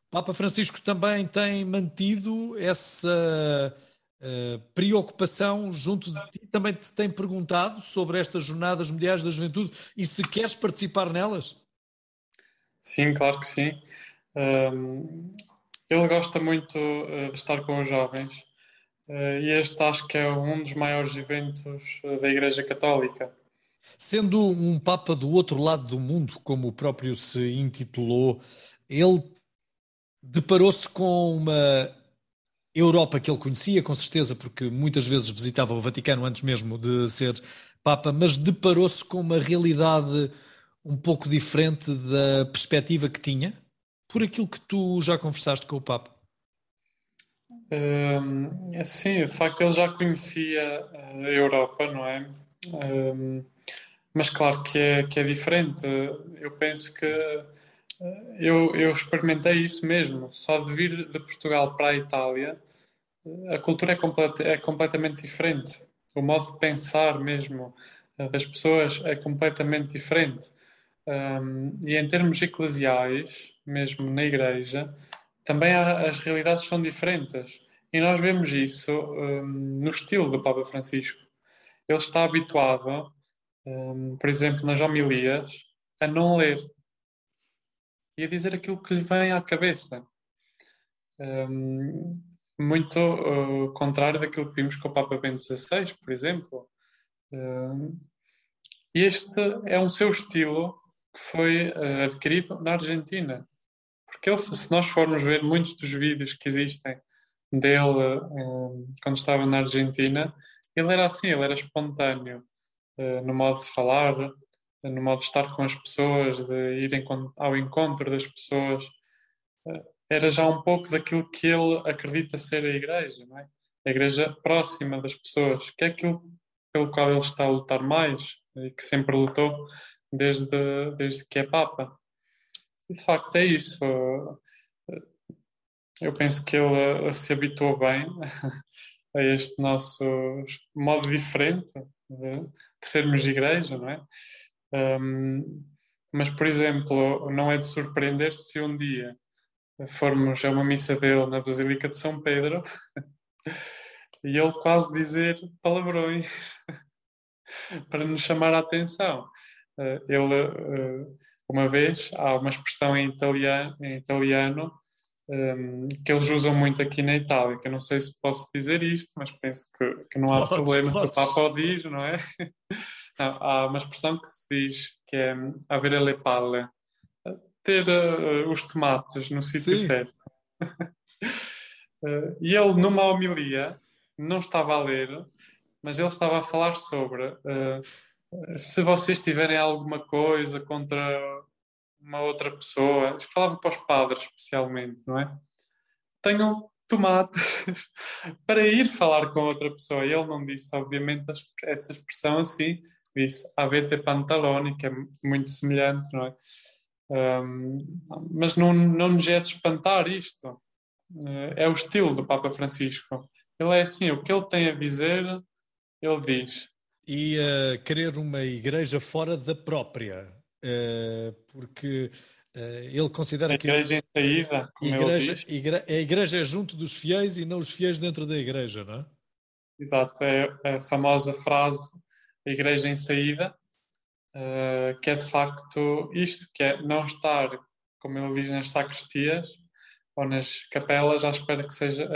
Papa 0.09 0.33
Francisco 0.33 0.81
também 0.81 1.27
tem 1.27 1.65
mantido 1.65 2.57
essa 2.59 3.77
uh, 4.21 4.61
preocupação 4.75 5.73
junto 5.73 6.13
de 6.13 6.31
ti, 6.31 6.47
também 6.51 6.73
te 6.73 6.93
tem 6.93 7.09
perguntado 7.09 7.81
sobre 7.81 8.19
estas 8.19 8.45
Jornadas 8.45 8.91
Mundiais 8.91 9.23
da 9.23 9.31
Juventude 9.31 9.73
e 9.97 10.07
se 10.07 10.23
queres 10.23 10.55
participar 10.55 11.13
nelas? 11.13 11.57
Sim, 12.81 13.15
claro 13.15 13.41
que 13.41 13.47
sim. 13.47 13.81
Um, 14.35 15.35
ele 15.89 16.09
gosta 16.09 16.39
muito 16.39 16.79
uh, 16.79 17.33
de 17.33 17.39
estar 17.39 17.63
com 17.65 17.81
os 17.81 17.89
jovens 17.89 18.33
uh, 19.09 19.39
e 19.41 19.51
este 19.51 19.83
acho 19.83 20.07
que 20.07 20.19
é 20.19 20.31
um 20.31 20.63
dos 20.63 20.75
maiores 20.75 21.17
eventos 21.17 22.01
da 22.21 22.29
Igreja 22.29 22.63
Católica. 22.63 23.33
Sendo 23.97 24.45
um 24.45 24.79
Papa 24.79 25.17
do 25.17 25.31
outro 25.31 25.61
lado 25.61 25.89
do 25.89 25.99
mundo, 25.99 26.39
como 26.45 26.69
o 26.69 26.73
próprio 26.73 27.17
se 27.17 27.53
intitulou, 27.53 28.41
ele 28.89 29.23
deparou-se 30.23 30.89
com 30.89 31.37
uma 31.37 31.98
Europa 32.79 33.21
que 33.21 33.31
ele 33.31 33.39
conhecia, 33.39 33.83
com 33.83 33.95
certeza, 33.95 34.35
porque 34.35 34.71
muitas 34.71 35.07
vezes 35.07 35.29
visitava 35.29 35.75
o 35.75 35.81
Vaticano 35.81 36.25
antes 36.25 36.43
mesmo 36.43 36.79
de 36.79 37.09
ser 37.11 37.41
Papa, 37.83 38.13
mas 38.13 38.37
deparou-se 38.37 39.05
com 39.05 39.21
uma 39.21 39.39
realidade 39.39 40.31
um 40.85 40.97
pouco 40.97 41.29
diferente 41.29 41.95
da 41.95 42.47
perspectiva 42.47 43.09
que 43.09 43.21
tinha, 43.21 43.53
por 44.09 44.23
aquilo 44.23 44.49
que 44.49 44.61
tu 44.61 45.01
já 45.03 45.19
conversaste 45.19 45.67
com 45.67 45.77
o 45.77 45.81
Papa. 45.81 46.11
Um, 47.71 48.85
sim, 48.85 49.25
de 49.25 49.29
facto 49.29 49.61
ele 49.61 49.73
já 49.73 49.89
conhecia 49.89 50.87
a 50.93 51.31
Europa, 51.31 51.87
não 51.93 52.07
é? 52.07 52.27
Um, 52.67 53.45
mas 54.15 54.31
claro 54.31 54.63
que 54.63 54.79
é, 54.79 55.03
que 55.03 55.21
é 55.21 55.25
diferente. 55.25 55.87
Eu 56.41 56.53
penso 56.53 56.95
que 56.95 57.07
eu, 58.39 58.75
eu 58.75 58.91
experimentei 58.91 59.55
isso 59.55 59.87
mesmo. 59.87 60.33
Só 60.33 60.61
de 60.61 60.75
vir 60.75 61.11
de 61.11 61.21
Portugal 61.21 61.77
para 61.77 61.89
a 61.89 61.95
Itália, 61.95 62.59
a 63.51 63.59
cultura 63.59 63.93
é, 63.93 63.97
complet, 63.97 64.43
é 64.43 64.57
completamente 64.57 65.23
diferente. 65.23 65.83
O 66.15 66.23
modo 66.23 66.53
de 66.53 66.59
pensar 66.59 67.19
mesmo 67.21 67.75
eh, 68.19 68.29
das 68.29 68.45
pessoas 68.45 69.01
é 69.05 69.15
completamente 69.17 69.93
diferente. 69.93 70.51
Um, 71.07 71.79
e 71.87 71.97
em 71.97 72.07
termos 72.07 72.41
eclesiais, 72.43 73.53
mesmo 73.65 74.11
na 74.11 74.25
igreja, 74.25 74.95
também 75.45 75.73
há, 75.73 76.01
as 76.03 76.19
realidades 76.19 76.65
são 76.65 76.83
diferentes. 76.83 77.61
E 77.93 78.01
nós 78.01 78.21
vemos 78.21 78.53
isso 78.53 78.93
um, 78.93 79.47
no 79.81 79.91
estilo 79.91 80.31
do 80.31 80.43
Papa 80.43 80.65
Francisco. 80.65 81.19
Ele 81.89 81.99
está 81.99 82.25
habituado, 82.25 83.11
um, 83.65 84.17
por 84.17 84.29
exemplo, 84.29 84.67
nas 84.67 84.81
homilias, 84.81 85.51
a 86.01 86.07
não 86.07 86.37
ler 86.37 86.59
e 88.19 88.25
a 88.25 88.29
dizer 88.29 88.55
aquilo 88.55 88.83
que 88.83 88.95
lhe 88.95 89.03
vem 89.03 89.33
à 89.33 89.41
cabeça. 89.41 90.05
Um, 91.19 92.21
muito 92.59 92.99
uh, 92.99 93.73
contrário 93.73 94.21
daquilo 94.21 94.49
que 94.49 94.61
vimos 94.61 94.77
com 94.77 94.89
o 94.89 94.93
Papa 94.93 95.17
Bento 95.19 95.43
XVI, 95.43 95.95
por 96.03 96.13
exemplo. 96.13 96.69
Um, 97.33 97.99
este 98.95 99.41
é 99.67 99.79
um 99.79 99.89
seu 99.89 100.11
estilo 100.11 100.75
que 101.15 101.21
foi 101.21 101.69
uh, 101.69 102.05
adquirido 102.05 102.61
na 102.61 102.73
Argentina. 102.73 103.49
Porque 104.07 104.31
ele, 104.31 104.39
se 104.39 104.71
nós 104.71 104.87
formos 104.89 105.23
ver 105.23 105.43
muitos 105.43 105.77
dos 105.77 105.91
vídeos 105.91 106.33
que 106.33 106.49
existem 106.49 107.01
dele 107.53 108.21
um, 108.31 108.91
quando 109.03 109.17
estava 109.17 109.47
na 109.47 109.59
Argentina, 109.59 110.35
ele 110.75 110.93
era 110.93 111.07
assim, 111.07 111.29
ele 111.29 111.45
era 111.45 111.55
espontâneo 111.55 112.43
uh, 112.99 113.25
no 113.25 113.35
modo 113.35 113.61
de 113.61 113.67
falar, 113.67 114.15
no 114.83 115.03
modo 115.03 115.19
de 115.19 115.25
estar 115.25 115.55
com 115.55 115.63
as 115.63 115.75
pessoas, 115.75 116.39
de 116.39 116.85
ir 116.85 117.05
ao 117.37 117.57
encontro 117.57 118.11
das 118.11 118.27
pessoas, 118.27 118.85
eh, 119.67 119.85
era 120.11 120.31
já 120.31 120.47
um 120.47 120.63
pouco 120.63 120.91
daquilo 120.91 121.29
que 121.31 121.47
ele 121.47 121.83
acredita 121.85 122.39
ser 122.39 122.65
a 122.65 122.75
igreja, 122.75 123.25
não 123.27 123.39
é? 123.39 123.49
A 123.87 123.91
igreja 123.91 124.37
próxima 124.43 125.01
das 125.01 125.15
pessoas, 125.15 125.71
que 125.71 125.85
é 125.85 125.89
aquilo 125.89 126.23
pelo 126.73 126.91
qual 126.91 127.11
ele 127.11 127.19
está 127.19 127.45
a 127.45 127.51
lutar 127.51 127.83
mais 127.83 128.37
e 128.57 128.71
que 128.71 128.83
sempre 128.83 129.17
lutou 129.17 129.67
desde, 130.13 130.91
desde 130.97 131.27
que 131.27 131.39
é 131.39 131.45
Papa. 131.45 131.97
E 132.89 132.95
de 132.95 133.03
facto 133.05 133.37
é 133.37 133.45
isso. 133.45 133.79
Eu 136.01 136.13
penso 136.13 136.45
que 136.45 136.57
ele 136.57 137.13
se 137.13 137.33
habituou 137.33 137.79
bem 137.79 138.07
a 139.17 139.23
este 139.23 139.61
nosso 139.61 140.05
modo 140.75 141.09
diferente 141.09 141.73
de, 142.09 142.33
de 142.33 142.49
sermos 142.85 143.27
igreja, 143.27 143.77
não 143.77 143.89
é? 143.89 144.03
Um, 144.73 145.65
mas, 146.13 146.31
por 146.31 146.47
exemplo, 146.47 147.31
não 147.31 147.51
é 147.51 147.59
de 147.59 147.67
surpreender 147.67 148.33
se 148.33 148.61
um 148.61 148.77
dia 148.77 149.17
formos 149.87 150.45
a 150.45 150.51
uma 150.51 150.65
missa 150.65 150.97
dele 150.97 151.27
na 151.27 151.41
Basílica 151.41 151.89
de 151.89 151.97
São 151.97 152.21
Pedro 152.21 152.63
e 154.25 154.37
ele 154.37 154.53
quase 154.63 154.93
dizer 154.93 155.39
palavrões 155.63 156.27
para 157.89 158.05
nos 158.05 158.21
chamar 158.21 158.55
a 158.55 158.59
atenção. 158.59 159.29
Uh, 159.79 160.01
ele, 160.09 160.43
uh, 160.43 161.19
uma 161.49 161.69
vez, 161.69 162.11
há 162.17 162.35
uma 162.35 162.51
expressão 162.51 162.97
em 162.97 163.09
italiano, 163.09 163.77
em 163.81 163.97
italiano 163.97 164.73
um, 165.29 165.89
que 166.05 166.11
eles 166.11 166.31
usam 166.31 166.55
muito 166.55 166.81
aqui 166.83 167.03
na 167.03 167.15
Itália, 167.15 167.59
que 167.59 167.69
eu 167.69 167.73
não 167.73 167.81
sei 167.81 168.01
se 168.01 168.15
posso 168.21 168.49
dizer 168.55 168.83
isto, 168.83 169.13
mas 169.17 169.31
penso 169.33 169.69
que, 169.79 170.09
que 170.11 170.19
não 170.19 170.33
há 170.33 170.41
podes, 170.41 170.55
problema 170.57 170.91
podes. 170.91 171.01
se 171.01 171.07
o 171.07 171.27
Papa 171.27 171.41
o 171.43 171.55
diz, 171.55 171.85
não 171.85 172.05
é? 172.05 172.19
há 173.19 173.67
uma 173.67 173.79
expressão 173.79 174.19
que 174.19 174.27
se 174.27 174.47
diz 174.51 174.89
que 175.07 175.17
é 175.17 175.35
avere 175.69 175.99
le 175.99 176.15
palle, 176.19 176.69
ter 177.63 177.87
uh, 177.89 178.51
os 178.51 178.63
tomates 178.63 179.31
no 179.31 179.43
sítio 179.43 179.77
certo. 179.77 180.15
uh, 180.63 182.37
e 182.41 182.55
ele, 182.55 182.75
numa 182.75 183.05
homilia, 183.05 183.81
não 184.17 184.39
estava 184.39 184.75
a 184.75 184.83
ler, 184.83 185.27
mas 185.83 185.99
ele 185.99 186.09
estava 186.09 186.39
a 186.39 186.43
falar 186.43 186.75
sobre 186.75 187.29
uh, 187.29 188.59
se 188.59 188.83
vocês 188.83 189.23
tiverem 189.23 189.57
alguma 189.57 190.01
coisa 190.01 190.61
contra 190.61 190.99
uma 192.01 192.21
outra 192.21 192.51
pessoa, 192.51 193.19
falava 193.21 193.57
para 193.57 193.71
os 193.71 193.77
padres 193.79 194.23
especialmente, 194.23 195.01
não 195.07 195.19
é? 195.19 195.37
Tenham 196.23 196.71
tomates 196.89 197.43
para 198.47 198.67
ir 198.67 198.87
falar 198.87 199.33
com 199.33 199.41
outra 199.41 199.71
pessoa. 199.71 200.05
E 200.05 200.13
ele 200.13 200.27
não 200.27 200.45
disse, 200.45 200.75
obviamente, 200.77 201.25
essa 201.65 201.93
expressão 201.93 202.39
assim, 202.39 202.81
disse 203.15 203.51
avete 203.57 203.97
pantaloni, 203.99 204.77
que 204.77 204.87
é 204.87 204.93
muito 205.23 205.51
semelhante, 205.51 206.09
não 206.13 206.27
é? 206.27 206.35
Um, 207.11 208.01
mas 208.31 208.57
não, 208.57 208.73
não 208.73 209.09
nos 209.09 209.27
é 209.27 209.41
de 209.41 209.49
espantar 209.49 210.09
isto. 210.09 210.49
Uh, 211.11 211.55
é 211.57 211.69
o 211.69 211.73
estilo 211.73 212.15
do 212.15 212.27
Papa 212.27 212.51
Francisco. 212.51 213.29
Ele 213.59 213.71
é 213.71 213.83
assim, 213.83 214.11
o 214.11 214.23
que 214.23 214.33
ele 214.33 214.47
tem 214.49 214.69
a 214.69 214.75
dizer, 214.75 215.25
ele 216.03 216.21
diz. 216.21 216.69
E 217.07 217.39
uh, 217.39 217.83
querer 217.83 218.19
uma 218.19 218.43
igreja 218.43 219.01
fora 219.01 219.37
da 219.37 219.55
própria, 219.55 220.33
uh, 220.65 221.33
porque 221.51 222.11
ele 222.91 223.09
considera 223.11 223.55
a 223.55 223.59
que. 223.59 223.69
igreja 223.69 223.95
em 223.95 224.03
saída, 224.17 224.73
como 224.75 224.93
igreja, 224.93 225.45
igre, 225.47 225.85
a 225.87 225.93
igreja 225.93 226.39
é 226.39 226.45
junto 226.45 226.77
dos 226.77 226.97
fiéis 226.97 227.39
e 227.39 227.45
não 227.45 227.59
os 227.59 227.71
fiéis 227.71 228.01
dentro 228.01 228.27
da 228.27 228.37
igreja, 228.37 228.83
não 228.83 228.95
é? 228.95 229.07
Exato, 229.79 230.25
é 230.25 230.49
a 230.65 230.81
famosa 230.81 231.33
frase 231.35 231.89
a 232.49 232.51
igreja 232.51 232.89
em 232.89 232.97
saída, 232.97 233.55
uh, 234.39 234.99
que 235.01 235.11
é 235.11 235.15
de 235.17 235.29
facto 235.29 236.11
isto, 236.15 236.47
que 236.55 236.63
é 236.63 236.83
não 236.83 237.05
estar, 237.05 237.51
como 238.01 238.19
ele 238.19 238.41
diz, 238.41 238.51
nas 238.51 238.71
sacristias 238.71 239.49
ou 240.17 240.27
nas 240.27 240.65
capelas 240.71 241.25
à 241.25 241.31
espera 241.31 241.67
que 241.67 241.75
seja 241.75 242.09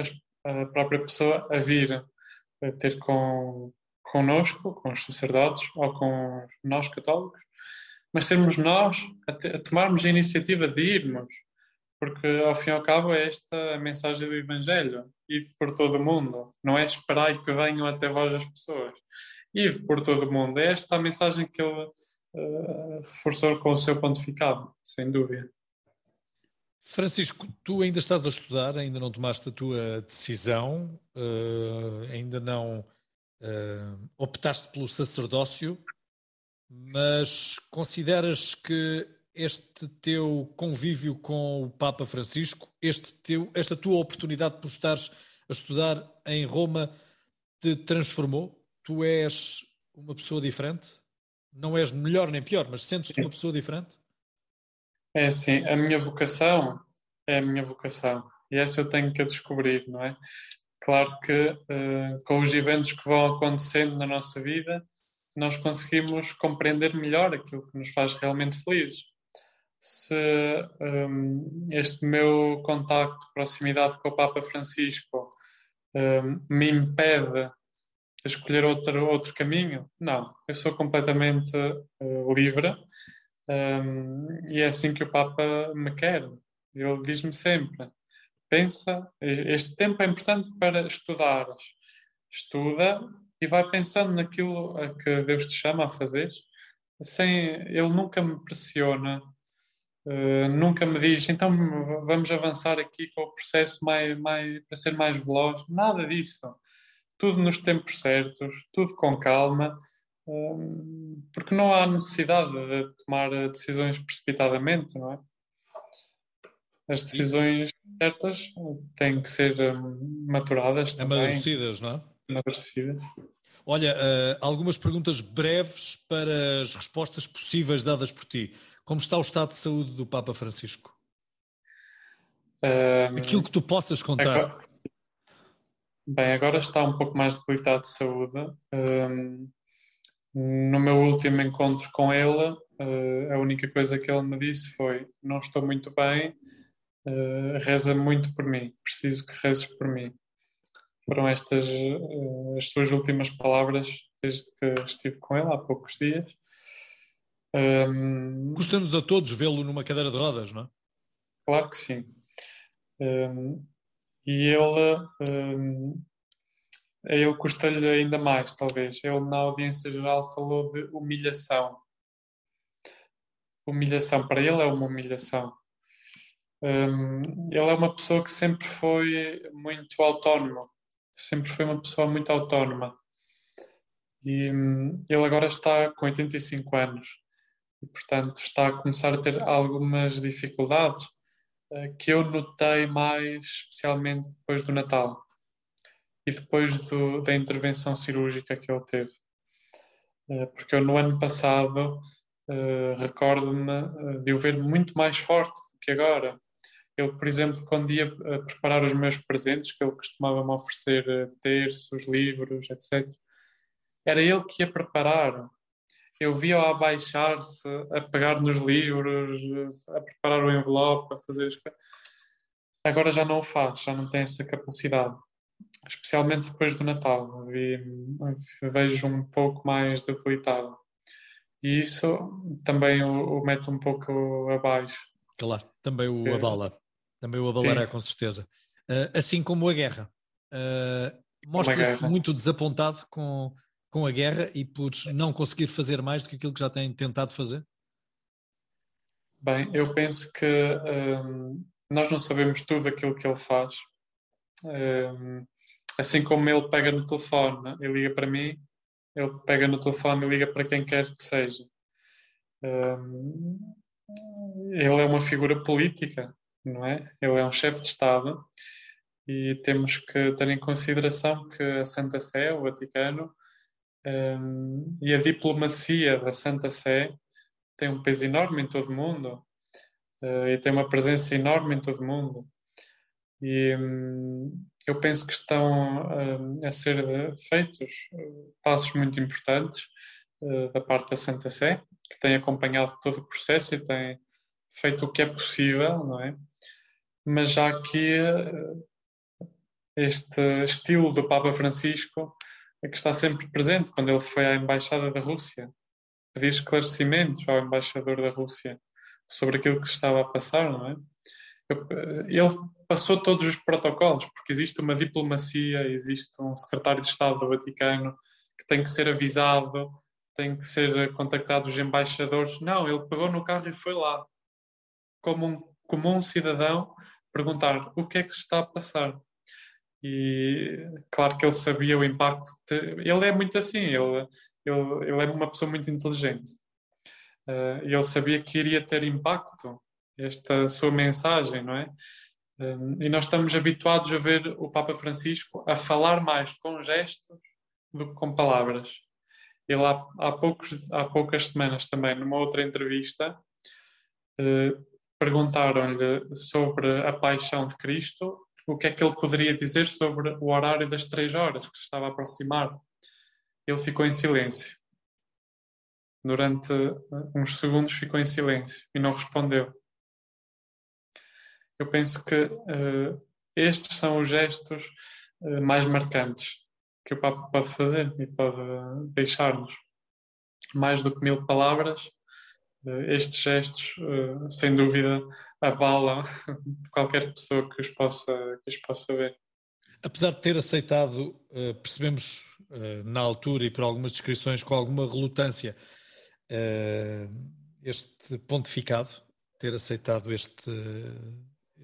a 0.44 0.66
própria 0.66 1.00
pessoa 1.00 1.46
a 1.50 1.58
vir 1.58 2.04
a 2.62 2.72
ter 2.72 2.98
com, 2.98 3.72
connosco, 4.02 4.74
com 4.74 4.92
os 4.92 5.04
sacerdotes 5.04 5.68
ou 5.76 5.92
com 5.94 6.46
nós 6.62 6.88
católicos, 6.88 7.40
mas 8.12 8.26
sermos 8.26 8.56
nós 8.56 8.98
a, 9.26 9.32
te, 9.32 9.48
a 9.48 9.58
tomarmos 9.58 10.04
a 10.04 10.08
iniciativa 10.08 10.68
de 10.68 10.82
irmos, 10.82 11.32
porque 11.98 12.26
ao 12.44 12.54
fim 12.54 12.70
e 12.70 12.72
ao 12.72 12.82
cabo 12.82 13.12
é 13.14 13.28
esta 13.28 13.74
a 13.74 13.78
mensagem 13.78 14.28
do 14.28 14.34
Evangelho, 14.34 15.04
ir 15.28 15.46
por 15.58 15.74
todo 15.74 15.96
o 15.96 16.04
mundo, 16.04 16.50
não 16.62 16.76
é 16.76 16.84
esperar 16.84 17.42
que 17.44 17.52
venham 17.52 17.86
até 17.86 18.08
vós 18.08 18.34
as 18.34 18.44
pessoas, 18.44 18.94
ir 19.54 19.86
por 19.86 20.02
todo 20.02 20.28
o 20.28 20.32
mundo, 20.32 20.58
é 20.58 20.72
esta 20.72 20.96
a 20.96 21.02
mensagem 21.02 21.46
que 21.46 21.62
ele 21.62 21.88
uh, 22.35 23.01
reforçou 23.01 23.59
com 23.59 23.72
o 23.72 23.78
seu 23.78 24.01
pontificado, 24.01 24.72
sem 24.83 25.11
dúvida. 25.11 25.51
Francisco, 26.85 27.47
tu 27.62 27.80
ainda 27.80 28.01
estás 28.01 28.26
a 28.26 28.28
estudar, 28.28 28.76
ainda 28.76 28.99
não 28.99 29.11
tomaste 29.11 29.49
a 29.49 29.53
tua 29.53 30.01
decisão, 30.03 30.99
uh, 31.14 32.11
ainda 32.11 32.41
não 32.41 32.80
uh, 33.41 34.11
optaste 34.18 34.68
pelo 34.68 34.89
sacerdócio, 34.89 35.78
mas 36.68 37.59
consideras 37.70 38.55
que 38.55 39.07
este 39.35 39.89
teu 39.89 40.53
convívio 40.57 41.14
com 41.14 41.64
o 41.64 41.70
Papa 41.70 42.05
Francisco, 42.05 42.68
este 42.80 43.14
teu, 43.14 43.51
esta 43.55 43.76
tua 43.76 43.99
oportunidade 43.99 44.61
por 44.61 44.68
estares 44.68 45.11
a 45.49 45.53
estudar 45.53 46.07
em 46.26 46.45
Roma, 46.45 46.95
te 47.61 47.76
transformou? 47.76 48.61
Tu 48.83 49.05
és 49.05 49.64
uma 49.95 50.14
pessoa 50.14 50.41
diferente? 50.41 51.01
Não 51.53 51.76
és 51.76 51.92
melhor 51.92 52.30
nem 52.30 52.42
pior, 52.42 52.66
mas 52.70 52.82
sentes-te 52.82 53.20
uma 53.20 53.30
pessoa 53.30 53.53
diferente? 53.53 53.98
É 55.14 55.26
assim, 55.26 55.64
a 55.66 55.76
minha 55.76 55.98
vocação 55.98 56.80
é 57.26 57.38
a 57.38 57.42
minha 57.42 57.62
vocação 57.62 58.26
e 58.50 58.57
essa 58.57 58.80
eu 58.80 58.88
tenho 58.88 59.12
que 59.12 59.24
descobrir, 59.24 59.86
não 59.88 60.03
é? 60.03 60.16
Claro 60.80 61.18
que 61.20 61.50
uh, 61.50 62.24
com 62.24 62.40
os 62.40 62.53
eventos 62.53 62.92
que 62.92 63.09
vão 63.09 63.36
acontecendo 63.36 63.96
na 63.96 64.07
nossa 64.07 64.40
vida, 64.40 64.84
nós 65.34 65.57
conseguimos 65.57 66.32
compreender 66.32 66.94
melhor 66.94 67.34
aquilo 67.34 67.66
que 67.70 67.78
nos 67.78 67.90
faz 67.90 68.14
realmente 68.14 68.62
felizes. 68.62 69.05
Se 69.80 70.14
um, 70.80 71.66
este 71.70 72.05
meu 72.05 72.62
contacto, 72.64 73.26
proximidade 73.34 73.98
com 74.00 74.11
o 74.11 74.16
Papa 74.16 74.42
Francisco 74.42 75.30
um, 75.94 76.44
me 76.50 76.70
impede 76.70 77.32
de 77.32 77.50
escolher 78.24 78.64
outro, 78.64 79.06
outro 79.08 79.34
caminho, 79.34 79.90
não. 79.98 80.32
Eu 80.46 80.54
sou 80.54 80.74
completamente 80.74 81.56
uh, 81.56 82.32
livre 82.34 82.76
um, 83.48 84.28
e 84.50 84.60
é 84.60 84.68
assim 84.68 84.94
que 84.94 85.02
o 85.02 85.10
Papa 85.10 85.72
me 85.74 85.94
quer. 85.94 86.22
Ele 86.74 87.02
diz-me 87.02 87.32
sempre: 87.32 87.90
pensa, 88.48 89.08
este 89.20 89.74
tempo 89.76 90.02
é 90.02 90.06
importante 90.06 90.50
para 90.58 90.86
estudar. 90.86 91.46
Estuda 92.30 93.00
e 93.40 93.46
vai 93.46 93.68
pensando 93.70 94.12
naquilo 94.12 94.76
a 94.78 94.94
que 94.94 95.22
Deus 95.22 95.46
te 95.46 95.52
chama 95.52 95.84
a 95.86 95.90
fazer. 95.90 96.30
Sem, 97.02 97.46
ele 97.66 97.88
nunca 97.88 98.22
me 98.22 98.42
pressiona, 98.44 99.20
uh, 100.06 100.48
nunca 100.48 100.86
me 100.86 101.00
diz, 101.00 101.28
então 101.28 101.50
vamos 102.06 102.30
avançar 102.30 102.78
aqui 102.78 103.10
com 103.12 103.22
o 103.22 103.34
processo 103.34 103.84
mais, 103.84 104.18
mais, 104.20 104.64
para 104.66 104.76
ser 104.76 104.96
mais 104.96 105.16
veloz. 105.16 105.64
Nada 105.68 106.06
disso. 106.06 106.40
Tudo 107.22 107.40
nos 107.40 107.58
tempos 107.58 108.00
certos, 108.00 108.52
tudo 108.72 108.96
com 108.96 109.16
calma 109.16 109.78
porque 111.32 111.54
não 111.54 111.74
há 111.74 111.86
necessidade 111.86 112.50
de 112.52 112.94
tomar 113.04 113.30
decisões 113.48 113.98
precipitadamente, 113.98 114.98
não 114.98 115.12
é? 115.12 115.18
As 116.88 117.04
decisões 117.04 117.70
certas 118.00 118.52
têm 118.96 119.22
que 119.22 119.30
ser 119.30 119.56
maturadas 120.26 120.92
também. 120.94 121.18
Amadurecidas, 121.18 121.80
não 121.80 121.90
é? 121.90 122.02
Amadurecidas. 122.28 123.02
Olha, 123.64 123.94
uh, 123.94 124.38
algumas 124.40 124.76
perguntas 124.76 125.20
breves 125.20 125.96
para 126.08 126.62
as 126.62 126.74
respostas 126.74 127.26
possíveis 127.26 127.84
dadas 127.84 128.10
por 128.10 128.24
ti. 128.24 128.54
Como 128.84 129.00
está 129.00 129.16
o 129.16 129.22
estado 129.22 129.50
de 129.50 129.56
saúde 129.56 129.92
do 129.92 130.04
Papa 130.04 130.34
Francisco? 130.34 130.92
Um, 132.62 133.16
Aquilo 133.16 133.42
que 133.42 133.50
tu 133.50 133.62
possas 133.62 134.02
contar. 134.02 134.60
Bem, 136.05 136.32
agora 136.32 136.59
está 136.59 136.82
um 136.82 136.98
pouco 136.98 137.16
mais 137.16 137.36
debilitado 137.36 137.82
de 137.82 137.88
saúde. 137.88 138.38
Um, 138.74 139.48
no 140.34 140.80
meu 140.80 140.96
último 140.96 141.40
encontro 141.40 141.88
com 141.92 142.12
ele, 142.12 142.50
uh, 142.50 143.32
a 143.32 143.38
única 143.38 143.70
coisa 143.70 143.96
que 143.96 144.11
ele 144.11 144.22
me 144.22 144.36
disse 144.36 144.74
foi: 144.74 145.07
Não 145.22 145.38
estou 145.38 145.64
muito 145.64 145.92
bem, 145.94 146.30
uh, 147.07 147.59
reza 147.61 147.94
muito 147.94 148.34
por 148.34 148.44
mim, 148.44 148.74
preciso 148.82 149.24
que 149.24 149.32
rezes 149.46 149.66
por 149.66 149.86
mim. 149.86 150.12
Foram 151.05 151.28
estas 151.28 151.68
uh, 151.68 152.57
as 152.59 152.70
suas 152.70 152.90
últimas 152.90 153.30
palavras 153.30 153.88
desde 154.20 154.50
que 154.57 154.82
estive 154.84 155.18
com 155.18 155.36
ele 155.36 155.53
há 155.53 155.59
poucos 155.59 155.96
dias. 156.00 156.32
Um, 157.55 158.55
Custa-nos 158.55 158.92
a 158.94 159.03
todos 159.03 159.30
vê-lo 159.30 159.62
numa 159.62 159.84
cadeira 159.84 160.11
de 160.11 160.16
rodas, 160.16 160.53
não 160.53 160.62
é? 160.62 160.68
Claro 161.46 161.70
que 161.70 161.76
sim. 161.76 162.05
Um, 163.00 163.64
e 164.26 164.48
ele 164.48 165.08
um, 165.28 166.02
a 167.08 167.14
ele 167.14 167.36
custa-lhe 167.36 167.88
ainda 167.88 168.16
mais, 168.16 168.52
talvez. 168.52 169.00
Ele, 169.02 169.20
na 169.20 169.38
audiência 169.38 169.90
geral, 169.90 170.32
falou 170.34 170.70
de 170.72 170.84
humilhação. 170.92 171.76
Humilhação, 173.66 174.26
para 174.26 174.40
ele 174.40 174.62
é 174.62 174.66
uma 174.66 174.86
humilhação. 174.86 175.52
Um, 176.62 177.20
ele 177.50 177.58
é 177.70 177.74
uma 177.74 177.94
pessoa 177.94 178.22
que 178.22 178.30
sempre 178.30 178.66
foi 178.66 179.42
muito 179.52 180.00
autónoma, 180.00 180.60
sempre 181.12 181.50
foi 181.50 181.64
uma 181.64 181.80
pessoa 181.82 182.06
muito 182.06 182.30
autónoma. 182.30 182.96
E 184.24 184.52
um, 184.52 185.04
ele 185.08 185.24
agora 185.24 185.46
está 185.46 185.90
com 185.90 186.06
85 186.06 186.76
anos 186.76 187.08
e, 187.82 187.86
portanto, 187.88 188.40
está 188.40 188.68
a 188.68 188.80
começar 188.80 189.12
a 189.12 189.20
ter 189.20 189.42
algumas 189.42 190.20
dificuldades 190.20 191.04
que 191.98 192.12
eu 192.12 192.24
notei 192.24 192.86
mais, 192.86 193.44
especialmente 193.44 194.28
depois 194.28 194.62
do 194.62 194.72
Natal 194.72 195.22
e 196.26 196.32
depois 196.32 196.76
do, 196.88 197.20
da 197.20 197.34
intervenção 197.34 197.96
cirúrgica 197.96 198.56
que 198.56 198.70
ele 198.70 198.84
teve. 198.84 199.10
Eh, 200.30 200.46
porque 200.46 200.74
eu 200.74 200.84
no 200.84 200.96
ano 200.96 201.18
passado 201.18 202.00
uh, 202.48 202.94
recordo-me 202.98 203.72
eh, 203.72 204.18
de 204.18 204.32
o 204.32 204.38
ver 204.38 204.56
muito 204.56 204.94
mais 204.96 205.18
forte 205.18 205.54
do 205.72 205.78
que 205.80 205.90
agora. 205.90 206.38
Ele, 206.96 207.12
por 207.12 207.26
exemplo, 207.26 207.64
quando 207.64 207.90
ia 207.90 208.14
preparar 208.46 208.84
os 208.84 208.92
meus 208.92 209.16
presentes, 209.16 209.72
que 209.72 209.82
ele 209.82 209.92
costumava 209.92 210.44
me 210.44 210.52
oferecer 210.52 211.32
terços, 211.40 212.06
livros, 212.06 212.68
etc., 212.70 213.08
era 214.06 214.20
ele 214.20 214.44
que 214.44 214.62
ia 214.62 214.70
preparar. 214.70 215.48
Eu 216.22 216.34
via-o 216.34 216.60
abaixar-se, 216.60 217.62
a 217.92 218.00
pegar 218.00 218.40
nos 218.40 218.58
livros, 218.58 219.42
a 219.88 220.00
preparar 220.00 220.44
o 220.44 220.50
envelope, 220.50 221.14
a 221.14 221.18
fazer 221.18 221.48
as 221.48 221.56
coisas. 221.56 221.80
Agora 222.84 223.12
já 223.12 223.24
não 223.24 223.40
o 223.40 223.42
faz, 223.44 223.82
já 223.82 223.94
não 223.94 224.08
tem 224.08 224.22
essa 224.22 224.44
capacidade 224.44 225.16
especialmente 225.88 226.50
depois 226.50 226.74
do 226.74 226.84
Natal, 226.84 227.46
vejo 228.62 229.06
um 229.06 229.24
pouco 229.24 229.66
mais 229.66 230.02
debilitado. 230.02 230.76
E 231.62 231.80
isso 231.80 232.18
também 232.64 233.02
o, 233.02 233.38
o 233.38 233.44
mete 233.44 233.70
um 233.70 233.78
pouco 233.78 234.50
abaixo. 234.50 234.98
Claro, 235.38 235.64
também 235.82 236.08
o 236.08 236.26
é. 236.26 236.34
abala. 236.34 236.76
Também 237.20 237.40
o 237.40 237.48
abalará, 237.48 237.86
com 237.86 238.00
certeza. 238.00 238.48
Uh, 238.90 239.16
assim 239.16 239.42
como 239.42 239.68
a 239.68 239.72
guerra. 239.72 240.10
Uh, 240.52 241.22
Mostra-se 241.46 242.04
muito 242.04 242.34
desapontado 242.34 242.98
com, 243.08 243.54
com 243.93 244.07
a 244.07 244.11
guerra 244.11 244.51
e 244.55 244.64
por 244.64 244.90
não 245.12 245.34
conseguir 245.34 245.66
fazer 245.66 246.01
mais 246.01 246.22
do 246.22 246.30
que 246.30 246.36
aquilo 246.36 246.55
que 246.55 246.61
já 246.61 246.70
tem 246.70 246.93
tentado 246.95 247.34
fazer? 247.34 247.62
Bem, 249.38 249.70
eu 249.74 249.93
penso 249.93 250.32
que 250.32 250.47
um, 250.47 251.62
nós 251.90 252.11
não 252.11 252.18
sabemos 252.18 252.64
tudo 252.64 252.88
aquilo 252.88 253.14
que 253.14 253.26
ele 253.26 253.36
faz. 253.36 253.74
Um, 254.64 255.45
assim 255.99 256.24
como 256.24 256.49
ele 256.49 256.70
pega 256.70 256.90
no 256.90 257.05
telefone 257.05 257.62
né? 257.62 257.76
e 257.82 257.86
liga 257.86 258.14
para 258.14 258.26
mim, 258.26 258.59
ele 259.14 259.30
pega 259.45 259.68
no 259.68 259.78
telefone 259.78 260.24
e 260.24 260.28
liga 260.28 260.47
para 260.47 260.64
quem 260.64 260.82
quer 260.86 261.14
que 261.14 261.22
seja. 261.22 261.62
Um, 262.62 263.59
ele 264.70 265.03
é 265.03 265.05
uma 265.05 265.20
figura 265.20 265.62
política, 265.62 266.34
não 266.64 266.86
é? 266.86 267.12
Ele 267.20 267.38
é 267.38 267.45
um 267.45 267.53
chefe 267.53 267.82
de 267.82 267.88
Estado 267.88 268.43
e 269.28 269.61
temos 269.62 269.99
que 269.99 270.32
ter 270.32 270.49
em 270.49 270.59
consideração 270.59 271.47
que 271.51 271.62
a 271.62 271.84
Santa 271.84 272.18
Sé, 272.18 272.55
o 272.55 272.62
Vaticano, 272.62 273.34
um, 274.07 274.98
e 275.00 275.14
a 275.14 275.18
diplomacia 275.18 276.18
da 276.18 276.32
Santa 276.32 276.70
Sé 276.70 277.12
tem 277.76 277.88
um 277.88 278.03
peso 278.03 278.24
enorme 278.24 278.62
em 278.62 278.68
todo 278.68 278.88
o 278.88 278.94
mundo 278.94 279.44
uh, 280.22 280.48
e 280.48 280.59
tem 280.59 280.72
uma 280.72 280.88
presença 280.88 281.34
enorme 281.34 281.76
em 281.76 281.80
todo 281.80 282.00
o 282.00 282.07
mundo. 282.07 282.46
E, 283.40 283.76
um, 283.76 284.53
eu 284.86 284.98
penso 285.00 285.26
que 285.26 285.32
estão 285.32 286.03
uh, 286.07 286.66
a 286.66 286.70
ser 286.70 287.36
feitos 287.48 287.92
uh, 288.12 288.55
passos 288.62 288.92
muito 288.94 289.20
importantes 289.20 289.84
uh, 290.40 290.72
da 290.72 290.80
parte 290.80 291.11
da 291.11 291.16
Santa 291.16 291.48
Sé, 291.48 291.80
que 292.11 292.18
tem 292.18 292.34
acompanhado 292.34 292.98
todo 293.03 293.18
o 293.18 293.26
processo 293.26 293.74
e 293.74 293.84
tem 293.84 294.18
feito 294.74 295.05
o 295.05 295.12
que 295.12 295.22
é 295.22 295.26
possível, 295.26 296.05
não 296.05 296.20
é? 296.20 296.36
Mas 297.24 297.53
já 297.53 297.68
aqui 297.68 298.16
este 299.96 300.64
estilo 300.64 301.12
do 301.12 301.28
Papa 301.28 301.53
Francisco 301.53 302.34
que 302.89 302.97
está 302.97 303.12
sempre 303.12 303.49
presente 303.49 303.93
quando 303.93 304.09
ele 304.11 304.20
foi 304.20 304.47
à 304.47 304.55
embaixada 304.55 305.11
da 305.11 305.20
Rússia 305.20 305.70
pedir 306.35 306.49
esclarecimentos 306.49 307.47
ao 307.49 307.59
embaixador 307.59 308.20
da 308.20 308.30
Rússia 308.30 308.80
sobre 309.28 309.59
aquilo 309.59 309.80
que 309.80 309.89
se 309.89 309.95
estava 309.95 310.20
a 310.20 310.28
passar, 310.28 310.70
não 310.70 310.89
é? 310.89 310.97
Ele 312.28 312.55
passou 312.87 313.22
todos 313.22 313.47
os 313.47 313.57
protocolos, 313.57 314.26
porque 314.26 314.53
existe 314.53 314.80
uma 314.80 314.95
diplomacia, 314.95 315.89
existe 315.89 316.30
um 316.41 316.57
secretário 316.57 317.01
de 317.01 317.09
Estado 317.09 317.39
do 317.39 317.49
Vaticano 317.49 318.16
que 318.59 318.66
tem 318.66 318.83
que 318.83 318.91
ser 318.91 319.09
avisado, 319.09 319.91
tem 320.35 320.57
que 320.57 320.64
ser 320.64 321.12
contactado 321.14 321.68
os 321.68 321.78
embaixadores. 321.78 322.61
Não, 322.61 322.89
ele 322.89 323.07
pegou 323.09 323.30
no 323.30 323.45
carro 323.45 323.68
e 323.68 323.72
foi 323.72 323.95
lá, 323.95 324.24
como 325.22 325.47
um 325.47 325.62
comum 325.87 326.20
cidadão, 326.20 326.95
perguntar 327.33 327.93
o 327.97 328.07
que 328.07 328.18
é 328.18 328.22
que 328.22 328.33
se 328.33 328.41
está 328.41 328.59
a 328.59 328.66
passar. 328.66 329.18
E 330.03 330.84
claro 331.11 331.38
que 331.38 331.46
ele 331.46 331.55
sabia 331.55 331.96
o 331.96 332.05
impacto. 332.05 332.48
Ele 332.70 333.26
é 333.26 333.32
muito 333.32 333.57
assim, 333.57 333.78
ele, 333.78 334.26
ele, 334.66 335.09
ele 335.09 335.22
é 335.22 335.30
uma 335.30 335.48
pessoa 335.48 335.70
muito 335.70 335.90
inteligente. 335.90 336.53
Uh, 337.46 337.82
ele 337.82 338.05
sabia 338.05 338.40
que 338.40 338.59
iria 338.59 338.84
ter 338.84 339.05
impacto 339.05 339.80
esta 340.18 340.68
sua 340.68 340.90
mensagem, 340.90 341.62
não 341.62 341.76
é? 341.76 341.90
Um, 342.59 343.03
e 343.03 343.09
nós 343.09 343.24
estamos 343.24 343.55
habituados 343.55 344.12
a 344.12 344.18
ver 344.18 344.46
o 344.59 344.70
Papa 344.70 344.94
Francisco 344.96 345.64
a 345.66 345.74
falar 345.74 346.20
mais 346.20 346.57
com 346.59 346.80
gestos 346.82 347.38
do 347.92 348.09
que 348.09 348.14
com 348.14 348.34
palavras. 348.34 348.90
Ele 349.68 349.84
há, 349.84 350.05
há, 350.18 350.32
poucos, 350.32 350.90
há 350.92 351.05
poucas 351.05 351.48
semanas 351.48 351.88
também, 351.88 352.14
numa 352.14 352.36
outra 352.36 352.62
entrevista, 352.62 353.36
uh, 354.40 354.86
perguntaram-lhe 355.18 356.34
sobre 356.34 357.00
a 357.07 357.12
paixão 357.12 357.66
de 357.66 357.76
Cristo, 357.76 358.38
o 358.72 358.78
que 358.78 358.86
é 358.86 358.92
que 358.92 359.04
ele 359.04 359.14
poderia 359.14 359.56
dizer 359.56 359.86
sobre 359.86 360.30
o 360.40 360.50
horário 360.50 360.88
das 360.88 361.04
três 361.04 361.34
horas 361.34 361.68
que 361.68 361.76
se 361.76 361.84
estava 361.84 362.06
a 362.06 362.08
aproximar. 362.08 362.74
Ele 363.66 363.78
ficou 363.78 364.06
em 364.06 364.10
silêncio. 364.10 364.76
Durante 366.24 366.72
uns 367.34 367.58
segundos 367.58 367.92
ficou 367.92 368.18
em 368.18 368.24
silêncio 368.24 368.86
e 368.94 368.98
não 368.98 369.12
respondeu. 369.12 369.72
Eu 371.78 371.90
penso 371.90 372.24
que 372.24 372.44
uh, 372.44 373.22
estes 373.54 373.98
são 373.98 374.18
os 374.18 374.28
gestos 374.28 374.86
uh, 375.40 375.60
mais 375.60 375.84
marcantes 375.84 376.60
que 377.04 377.14
o 377.14 377.20
Papa 377.20 377.50
pode 377.50 377.68
fazer 377.74 378.14
e 378.20 378.26
pode 378.26 378.56
deixar-nos. 379.12 379.74
Mais 380.74 381.02
do 381.02 381.12
que 381.12 381.22
mil 381.22 381.44
palavras, 381.44 382.06
uh, 382.86 383.00
estes 383.08 383.38
gestos, 383.38 383.96
sem 384.48 384.74
dúvida, 384.74 385.20
abalam 385.62 386.22
qualquer 386.92 387.32
pessoa 387.32 387.68
que 387.70 387.80
os 387.80 387.88
possa, 387.88 388.60
que 388.64 388.70
os 388.70 388.76
possa 388.78 389.16
ver. 389.16 389.36
Apesar 390.02 390.30
de 390.30 390.40
ter 390.40 390.56
aceitado, 390.56 391.34
percebemos 391.82 392.44
na 393.04 393.20
altura 393.20 393.64
e 393.64 393.70
por 393.70 393.84
algumas 393.84 394.10
descrições 394.10 394.62
com 394.62 394.74
alguma 394.74 395.06
relutância 395.06 395.76
este 397.82 398.36
pontificado, 398.38 399.10
ter 399.58 399.72
aceitado 399.74 400.32
este 400.32 400.72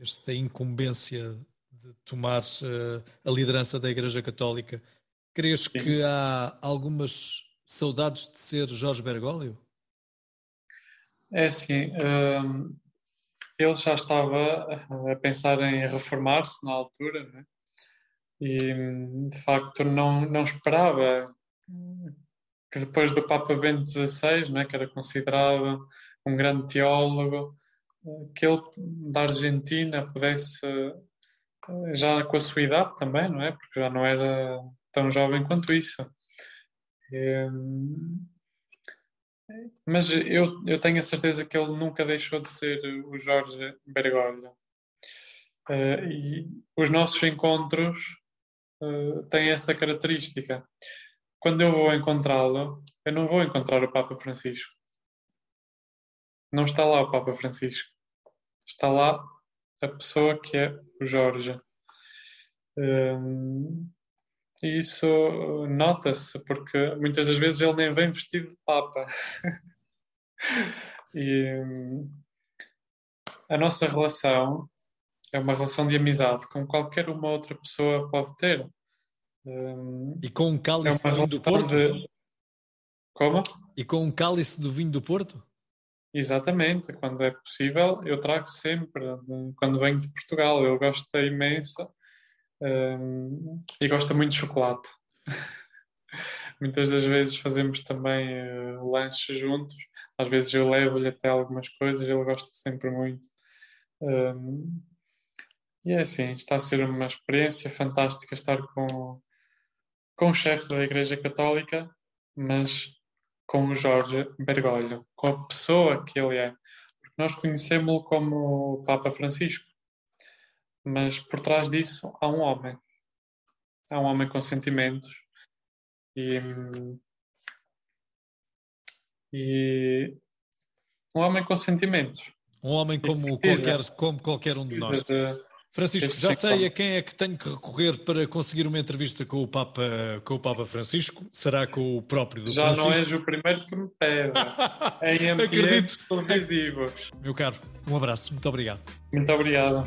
esta 0.01 0.33
incumbência 0.33 1.37
de 1.73 1.93
tomar 2.05 2.43
a 3.25 3.31
liderança 3.31 3.79
da 3.81 3.91
Igreja 3.91 4.23
Católica, 4.23 4.83
crees 5.35 5.63
Sim. 5.63 5.79
que 5.79 6.03
há 6.03 6.57
algumas 6.61 7.45
saudades 7.65 8.29
de 8.29 8.39
ser 8.39 8.69
Jorge 8.69 9.03
Bergoglio? 9.03 9.59
É 11.33 11.47
assim, 11.47 11.93
ele 13.59 13.75
já 13.75 13.95
estava 13.95 14.67
a 15.11 15.17
pensar 15.17 15.61
em 15.61 15.87
reformar-se 15.87 16.65
na 16.65 16.73
altura, 16.73 17.25
né? 17.33 17.45
e 18.41 19.29
de 19.29 19.43
facto 19.43 19.85
não, 19.85 20.23
não 20.23 20.43
esperava 20.43 21.35
que 22.71 22.79
depois 22.81 23.13
do 23.13 23.27
Papa 23.27 23.55
Bento 23.55 23.89
XVI, 23.89 24.51
né, 24.53 24.65
que 24.65 24.77
era 24.77 24.89
considerado 24.89 25.87
um 26.27 26.37
grande 26.37 26.67
teólogo, 26.73 27.57
que 28.35 28.47
ele 28.47 28.63
da 28.77 29.23
Argentina 29.23 30.07
pudesse, 30.13 30.61
já 31.95 32.23
com 32.25 32.37
a 32.37 32.41
sua 32.41 32.63
idade 32.63 32.95
também, 32.97 33.29
não 33.29 33.43
é? 33.43 33.53
Porque 33.53 33.81
já 33.81 33.91
não 33.91 34.05
era 34.05 34.61
tão 34.93 35.11
jovem 35.11 35.45
quanto 35.45 35.73
isso. 35.73 36.09
Mas 39.87 40.11
eu, 40.11 40.63
eu 40.67 40.79
tenho 40.79 40.99
a 40.99 41.03
certeza 41.03 41.45
que 41.45 41.57
ele 41.57 41.77
nunca 41.77 42.05
deixou 42.05 42.41
de 42.41 42.49
ser 42.49 42.81
o 43.07 43.19
Jorge 43.19 43.77
Bergoglio. 43.87 44.53
Uh, 45.69 46.05
e 46.11 46.47
os 46.77 46.91
nossos 46.91 47.23
encontros 47.23 47.99
uh, 48.83 49.23
têm 49.29 49.51
essa 49.51 49.75
característica. 49.75 50.67
Quando 51.39 51.61
eu 51.61 51.73
vou 51.73 51.95
encontrá-lo, 51.95 52.83
eu 53.05 53.13
não 53.13 53.29
vou 53.29 53.43
encontrar 53.43 53.83
o 53.85 53.93
Papa 53.93 54.19
Francisco. 54.19 54.73
Não 56.53 56.65
está 56.65 56.85
lá 56.85 57.03
o 57.03 57.11
Papa 57.11 57.35
Francisco 57.35 57.99
está 58.69 58.89
lá 58.89 59.25
a 59.81 59.89
pessoa 59.89 60.41
que 60.41 60.57
é 60.57 60.79
o 61.01 61.07
Jorge. 61.07 61.59
Um, 62.77 63.91
e 64.63 64.79
isso 64.79 65.07
nota-se, 65.69 66.39
porque 66.45 66.95
muitas 66.97 67.27
das 67.27 67.39
vezes 67.39 67.61
ele 67.61 67.75
nem 67.75 67.95
vem 67.95 68.11
vestido 68.11 68.51
de 68.51 68.59
Papa. 68.65 69.05
e 71.15 71.55
um, 71.65 72.11
a 73.49 73.57
nossa 73.57 73.87
relação 73.87 74.69
é 75.33 75.39
uma 75.39 75.55
relação 75.55 75.87
de 75.87 75.97
amizade, 75.97 76.47
como 76.49 76.67
qualquer 76.67 77.09
uma 77.09 77.29
outra 77.29 77.55
pessoa 77.55 78.11
pode 78.11 78.37
ter. 78.37 78.69
Um, 79.47 80.19
e 80.23 80.29
com 80.29 80.51
um 80.51 80.59
cálice 80.59 81.07
é 81.07 81.11
do 81.11 81.17
vinho 81.17 81.29
do 81.29 81.41
Porto? 81.41 81.69
De... 81.69 82.09
Como? 83.15 83.43
E 83.77 83.85
com 83.85 84.05
um 84.05 84.11
cálice 84.11 84.61
do 84.61 84.73
vinho 84.73 84.91
do 84.91 85.01
Porto? 85.01 85.43
Exatamente, 86.13 86.93
quando 86.95 87.23
é 87.23 87.31
possível, 87.31 88.03
eu 88.05 88.21
trago 88.21 88.49
sempre, 88.49 89.05
quando 89.57 89.79
venho 89.79 89.99
de 89.99 90.09
Portugal. 90.09 90.67
Ele 90.67 90.79
gosta 90.79 91.21
imenso 91.21 91.89
e 93.81 93.89
gosta 93.89 94.15
muito 94.15 94.33
de 94.33 94.39
chocolate. 94.39 94.89
Muitas 96.61 96.91
das 96.91 97.05
vezes 97.05 97.37
fazemos 97.37 97.85
também 97.85 98.29
uh, 98.77 98.91
lanche 98.91 99.33
juntos, 99.35 99.77
às 100.17 100.29
vezes 100.29 100.53
eu 100.53 100.69
levo-lhe 100.69 101.09
até 101.09 101.29
algumas 101.29 101.69
coisas, 101.69 102.07
ele 102.07 102.25
gosta 102.25 102.49
sempre 102.53 102.91
muito. 102.91 103.29
Um, 104.01 104.83
e 105.85 105.93
é 105.93 106.01
assim, 106.01 106.33
está 106.33 106.57
a 106.57 106.61
ser 106.61 106.85
uma 106.85 107.07
experiência 107.07 107.71
fantástica 107.71 108.35
estar 108.35 108.59
com, 108.75 109.23
com 110.17 110.31
o 110.31 110.35
chefe 110.35 110.69
da 110.69 110.83
Igreja 110.83 111.17
Católica, 111.17 111.89
mas 112.37 112.93
com 113.47 113.65
o 113.69 113.75
Jorge 113.75 114.29
Bergoglio, 114.39 115.07
com 115.17 115.29
a 115.29 115.47
pessoa 115.47 116.05
que 116.05 116.19
ele 116.19 116.37
é. 116.37 116.51
Porque 117.01 117.15
nós 117.17 117.35
conhecemos-lo 117.37 118.05
como 118.05 118.37
o 118.75 118.85
Papa 118.85 119.11
Francisco, 119.11 119.68
mas 120.89 121.19
por 121.19 121.41
trás 121.41 121.71
disso 121.71 122.13
há 122.21 122.29
um 122.29 122.41
homem. 122.41 122.77
Há 123.91 124.01
um 124.01 124.05
homem 124.05 124.29
com 124.29 124.41
sentimentos 124.41 125.11
e, 126.17 126.41
e 129.33 130.17
um 131.15 131.21
homem 131.21 131.45
com 131.45 131.57
sentimentos. 131.57 132.21
Um 132.63 132.71
homem 132.71 133.01
como 133.01 133.39
qualquer, 133.39 133.91
como 133.97 134.21
qualquer 134.21 134.59
um 134.59 134.67
de 134.67 134.77
nós. 134.77 135.03
De, 135.03 135.48
Francisco, 135.79 136.13
já 136.19 136.35
sei 136.35 136.67
a 136.67 136.71
quem 136.71 136.97
é 136.97 137.03
que 137.03 137.15
tenho 137.15 137.39
que 137.39 137.49
recorrer 137.49 137.99
para 137.99 138.27
conseguir 138.27 138.67
uma 138.67 138.81
entrevista 138.81 139.25
com 139.25 139.45
o 139.45 139.47
Papa, 139.47 139.81
com 140.25 140.35
o 140.35 140.41
Papa 140.41 140.67
Francisco. 140.67 141.25
Será 141.31 141.69
com 141.69 141.97
o 141.97 142.03
próprio 142.03 142.43
do 142.43 142.51
já 142.51 142.75
Francisco? 142.75 142.93
Já 142.93 142.99
não 142.99 143.01
és 143.01 143.13
o 143.13 143.21
primeiro 143.21 143.65
que 143.65 143.77
me 143.77 143.89
pede. 143.97 144.33
em 145.23 145.31
ambientes 145.31 145.97
televisivos. 146.09 147.13
Meu 147.23 147.33
caro, 147.33 147.55
um 147.87 147.97
abraço. 147.97 148.33
Muito 148.33 148.49
obrigado. 148.49 148.81
Muito 149.13 149.33
obrigado. 149.33 149.85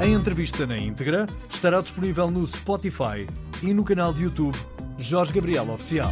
A 0.00 0.06
entrevista 0.06 0.66
na 0.66 0.78
íntegra 0.78 1.26
estará 1.50 1.82
disponível 1.82 2.30
no 2.30 2.46
Spotify 2.46 3.28
e 3.62 3.74
no 3.74 3.84
canal 3.84 4.14
de 4.14 4.22
YouTube 4.22 4.56
Jorge 4.96 5.34
Gabriel 5.34 5.70
Oficial. 5.70 6.10